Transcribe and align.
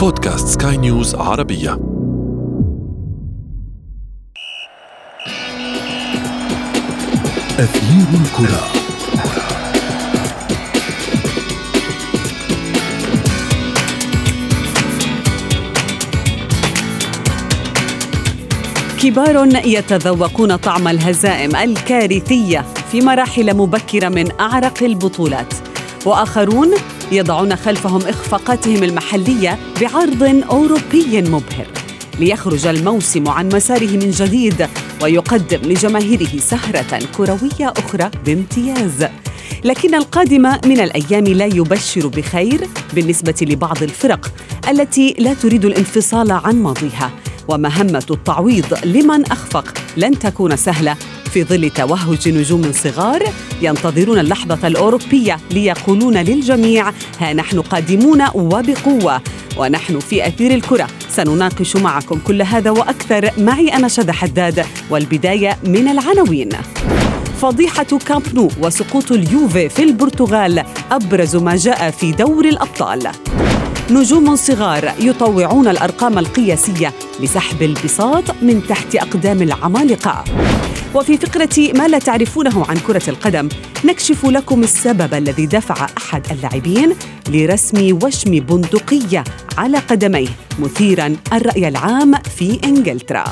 بودكاست 0.00 0.62
سكاي 0.62 0.76
نيوز 0.76 1.14
عربية. 1.14 1.72
أثير 7.58 8.06
الكرة. 8.20 8.62
كبار 19.02 19.48
يتذوقون 19.64 20.56
طعم 20.56 20.88
الهزائم 20.88 21.56
الكارثية 21.56 22.64
في 22.92 23.00
مراحل 23.00 23.56
مبكرة 23.56 24.08
من 24.08 24.40
أعرق 24.40 24.82
البطولات. 24.82 25.54
وآخرون 26.06 26.68
يضعون 27.12 27.56
خلفهم 27.56 28.00
إخفاقاتهم 28.02 28.82
المحلية 28.82 29.58
بعرض 29.80 30.42
أوروبي 30.50 31.22
مبهر 31.22 31.66
ليخرج 32.18 32.66
الموسم 32.66 33.28
عن 33.28 33.48
مساره 33.48 33.90
من 33.90 34.10
جديد 34.10 34.66
ويقدم 35.02 35.60
لجماهيره 35.70 36.38
سهرة 36.38 36.98
كروية 37.16 37.72
أخرى 37.76 38.10
بامتياز. 38.26 39.06
لكن 39.64 39.94
القادم 39.94 40.42
من 40.42 40.80
الأيام 40.80 41.24
لا 41.24 41.46
يبشر 41.46 42.06
بخير 42.06 42.60
بالنسبة 42.94 43.34
لبعض 43.42 43.82
الفرق 43.82 44.32
التي 44.70 45.14
لا 45.18 45.34
تريد 45.34 45.64
الانفصال 45.64 46.32
عن 46.32 46.62
ماضيها 46.62 47.10
ومهمة 47.48 48.06
التعويض 48.10 48.74
لمن 48.84 49.24
أخفق 49.24 49.74
لن 49.96 50.18
تكون 50.18 50.56
سهلة 50.56 50.96
في 51.32 51.44
ظل 51.44 51.70
توهج 51.70 52.28
نجوم 52.28 52.72
صغار 52.72 53.22
ينتظرون 53.62 54.18
اللحظة 54.18 54.66
الأوروبية 54.66 55.36
ليقولون 55.50 56.16
للجميع. 56.16 56.92
ها 57.20 57.32
نحن 57.32 57.60
قادمون 57.60 58.22
وبقوة. 58.34 59.20
ونحن 59.56 59.98
في 59.98 60.26
أثير 60.26 60.54
الكرة. 60.54 60.86
سنناقش 61.08 61.76
معكم 61.76 62.18
كل 62.26 62.42
هذا 62.42 62.70
وأكثر 62.70 63.30
معي 63.38 63.68
أنا 63.68 63.88
شذى 63.88 64.12
حداد 64.12 64.66
والبداية 64.90 65.58
من 65.64 65.88
العناوين. 65.88 66.48
فضيحة 67.40 67.98
كامب 68.06 68.34
نو 68.34 68.48
وسقوط 68.62 69.12
اليوفي 69.12 69.68
في 69.68 69.82
البرتغال 69.82 70.64
أبرز 70.90 71.36
ما 71.36 71.56
جاء 71.56 71.90
في 71.90 72.12
دور 72.12 72.44
الأبطال. 72.44 73.08
نجوم 73.90 74.36
صغار 74.36 74.92
يطوعون 75.00 75.68
الأرقام 75.68 76.18
القياسية 76.18 76.92
لسحب 77.20 77.62
البساط 77.62 78.24
من 78.42 78.62
تحت 78.68 78.96
أقدام 78.96 79.42
العمالقة. 79.42 80.24
وفي 80.94 81.16
فقرة 81.16 81.72
ما 81.78 81.88
لا 81.88 81.98
تعرفونه 81.98 82.66
عن 82.66 82.76
كرة 82.76 83.10
القدم 83.10 83.48
نكشف 83.84 84.26
لكم 84.26 84.62
السبب 84.62 85.14
الذي 85.14 85.46
دفع 85.46 85.86
أحد 85.98 86.22
اللاعبين 86.30 86.94
لرسم 87.28 87.98
وشم 88.02 88.30
بندقية 88.30 89.24
على 89.58 89.78
قدميه 89.78 90.28
مثيرا 90.58 91.16
الرأي 91.32 91.68
العام 91.68 92.14
في 92.14 92.60
إنجلترا. 92.64 93.24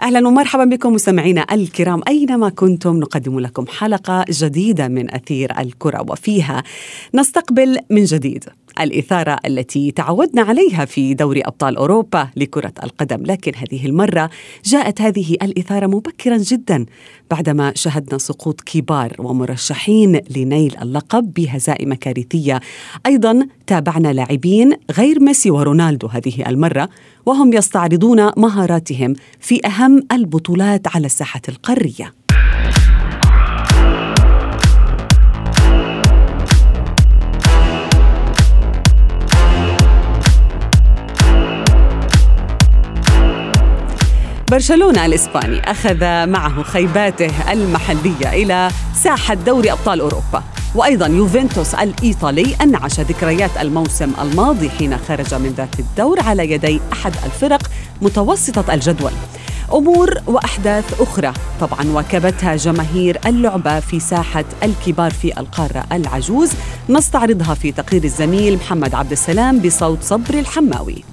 أهلا 0.00 0.28
ومرحبا 0.28 0.64
بكم 0.64 0.92
مستمعينا 0.92 1.46
الكرام. 1.52 2.00
أينما 2.08 2.48
كنتم 2.48 2.96
نقدم 2.96 3.40
لكم 3.40 3.66
حلقة 3.66 4.24
جديدة 4.30 4.88
من 4.88 5.14
أثير 5.14 5.58
الكرة 5.58 6.06
وفيها 6.10 6.62
نستقبل 7.14 7.78
من 7.90 8.04
جديد 8.04 8.44
الإثارة 8.80 9.38
التي 9.46 9.90
تعودنا 9.90 10.42
عليها 10.42 10.84
في 10.84 11.14
دوري 11.14 11.40
أبطال 11.40 11.76
أوروبا 11.76 12.28
لكرة 12.36 12.72
القدم. 12.84 13.22
لكن 13.26 13.52
هذه 13.54 13.86
المرة 13.86 14.30
جاءت 14.64 15.00
هذه 15.00 15.36
الإثارة 15.42 15.86
مبكرا 15.86 16.36
جدا 16.36 16.86
بعدما 17.30 17.72
شهدنا 17.74 18.18
سقوط 18.18 18.60
كبار 18.60 19.12
ومرشحين 19.18 20.20
لنيل 20.36 20.76
اللقب 20.82 21.32
بهزائم 21.34 21.94
كارثية. 21.94 22.60
أيضا 23.06 23.46
تابعنا 23.66 24.12
لاعبين 24.12 24.72
غير 24.90 25.20
ميسي 25.20 25.50
ورونالدو 25.50 26.06
هذه 26.06 26.48
المرة 26.48 26.88
وهم 27.26 27.52
يستعرضون 27.52 28.30
مهاراتهم 28.36 29.14
في 29.40 29.66
أهم 29.66 30.02
البطولات 30.12 30.96
على 30.96 31.06
الساحة 31.06 31.42
القارية. 31.48 32.25
برشلونة 44.50 45.06
الإسباني 45.06 45.70
أخذ 45.70 46.26
معه 46.26 46.62
خيباته 46.62 47.52
المحلية 47.52 48.32
إلى 48.32 48.70
ساحة 48.94 49.34
دوري 49.34 49.72
أبطال 49.72 50.00
أوروبا. 50.00 50.42
وأيضا 50.74 51.06
يوفنتوس 51.06 51.74
الإيطالي 51.74 52.56
أنعش 52.62 53.00
ذكريات 53.00 53.50
الموسم 53.60 54.12
الماضي 54.20 54.70
حين 54.70 54.98
خرج 54.98 55.34
من 55.34 55.54
ذات 55.56 55.78
الدور 55.78 56.20
على 56.20 56.50
يدي 56.50 56.80
أحد 56.92 57.12
الفرق 57.24 57.62
متوسطة 58.02 58.74
الجدول. 58.74 59.12
أمور 59.72 60.14
وأحداث 60.26 61.00
أخرى. 61.00 61.32
طبعا 61.60 61.86
واكبتها 61.92 62.56
جماهير 62.56 63.18
اللعبة 63.26 63.80
في 63.80 64.00
ساحة 64.00 64.44
الكبار 64.62 65.10
في 65.10 65.40
القارة 65.40 65.84
العجوز. 65.92 66.52
نستعرضها 66.88 67.54
في 67.54 67.72
تقرير 67.72 68.04
الزميل 68.04 68.56
محمد 68.56 68.94
عبد 68.94 69.12
السلام 69.12 69.58
بصوت 69.58 70.02
صبر 70.02 70.34
الحماوي. 70.34 71.04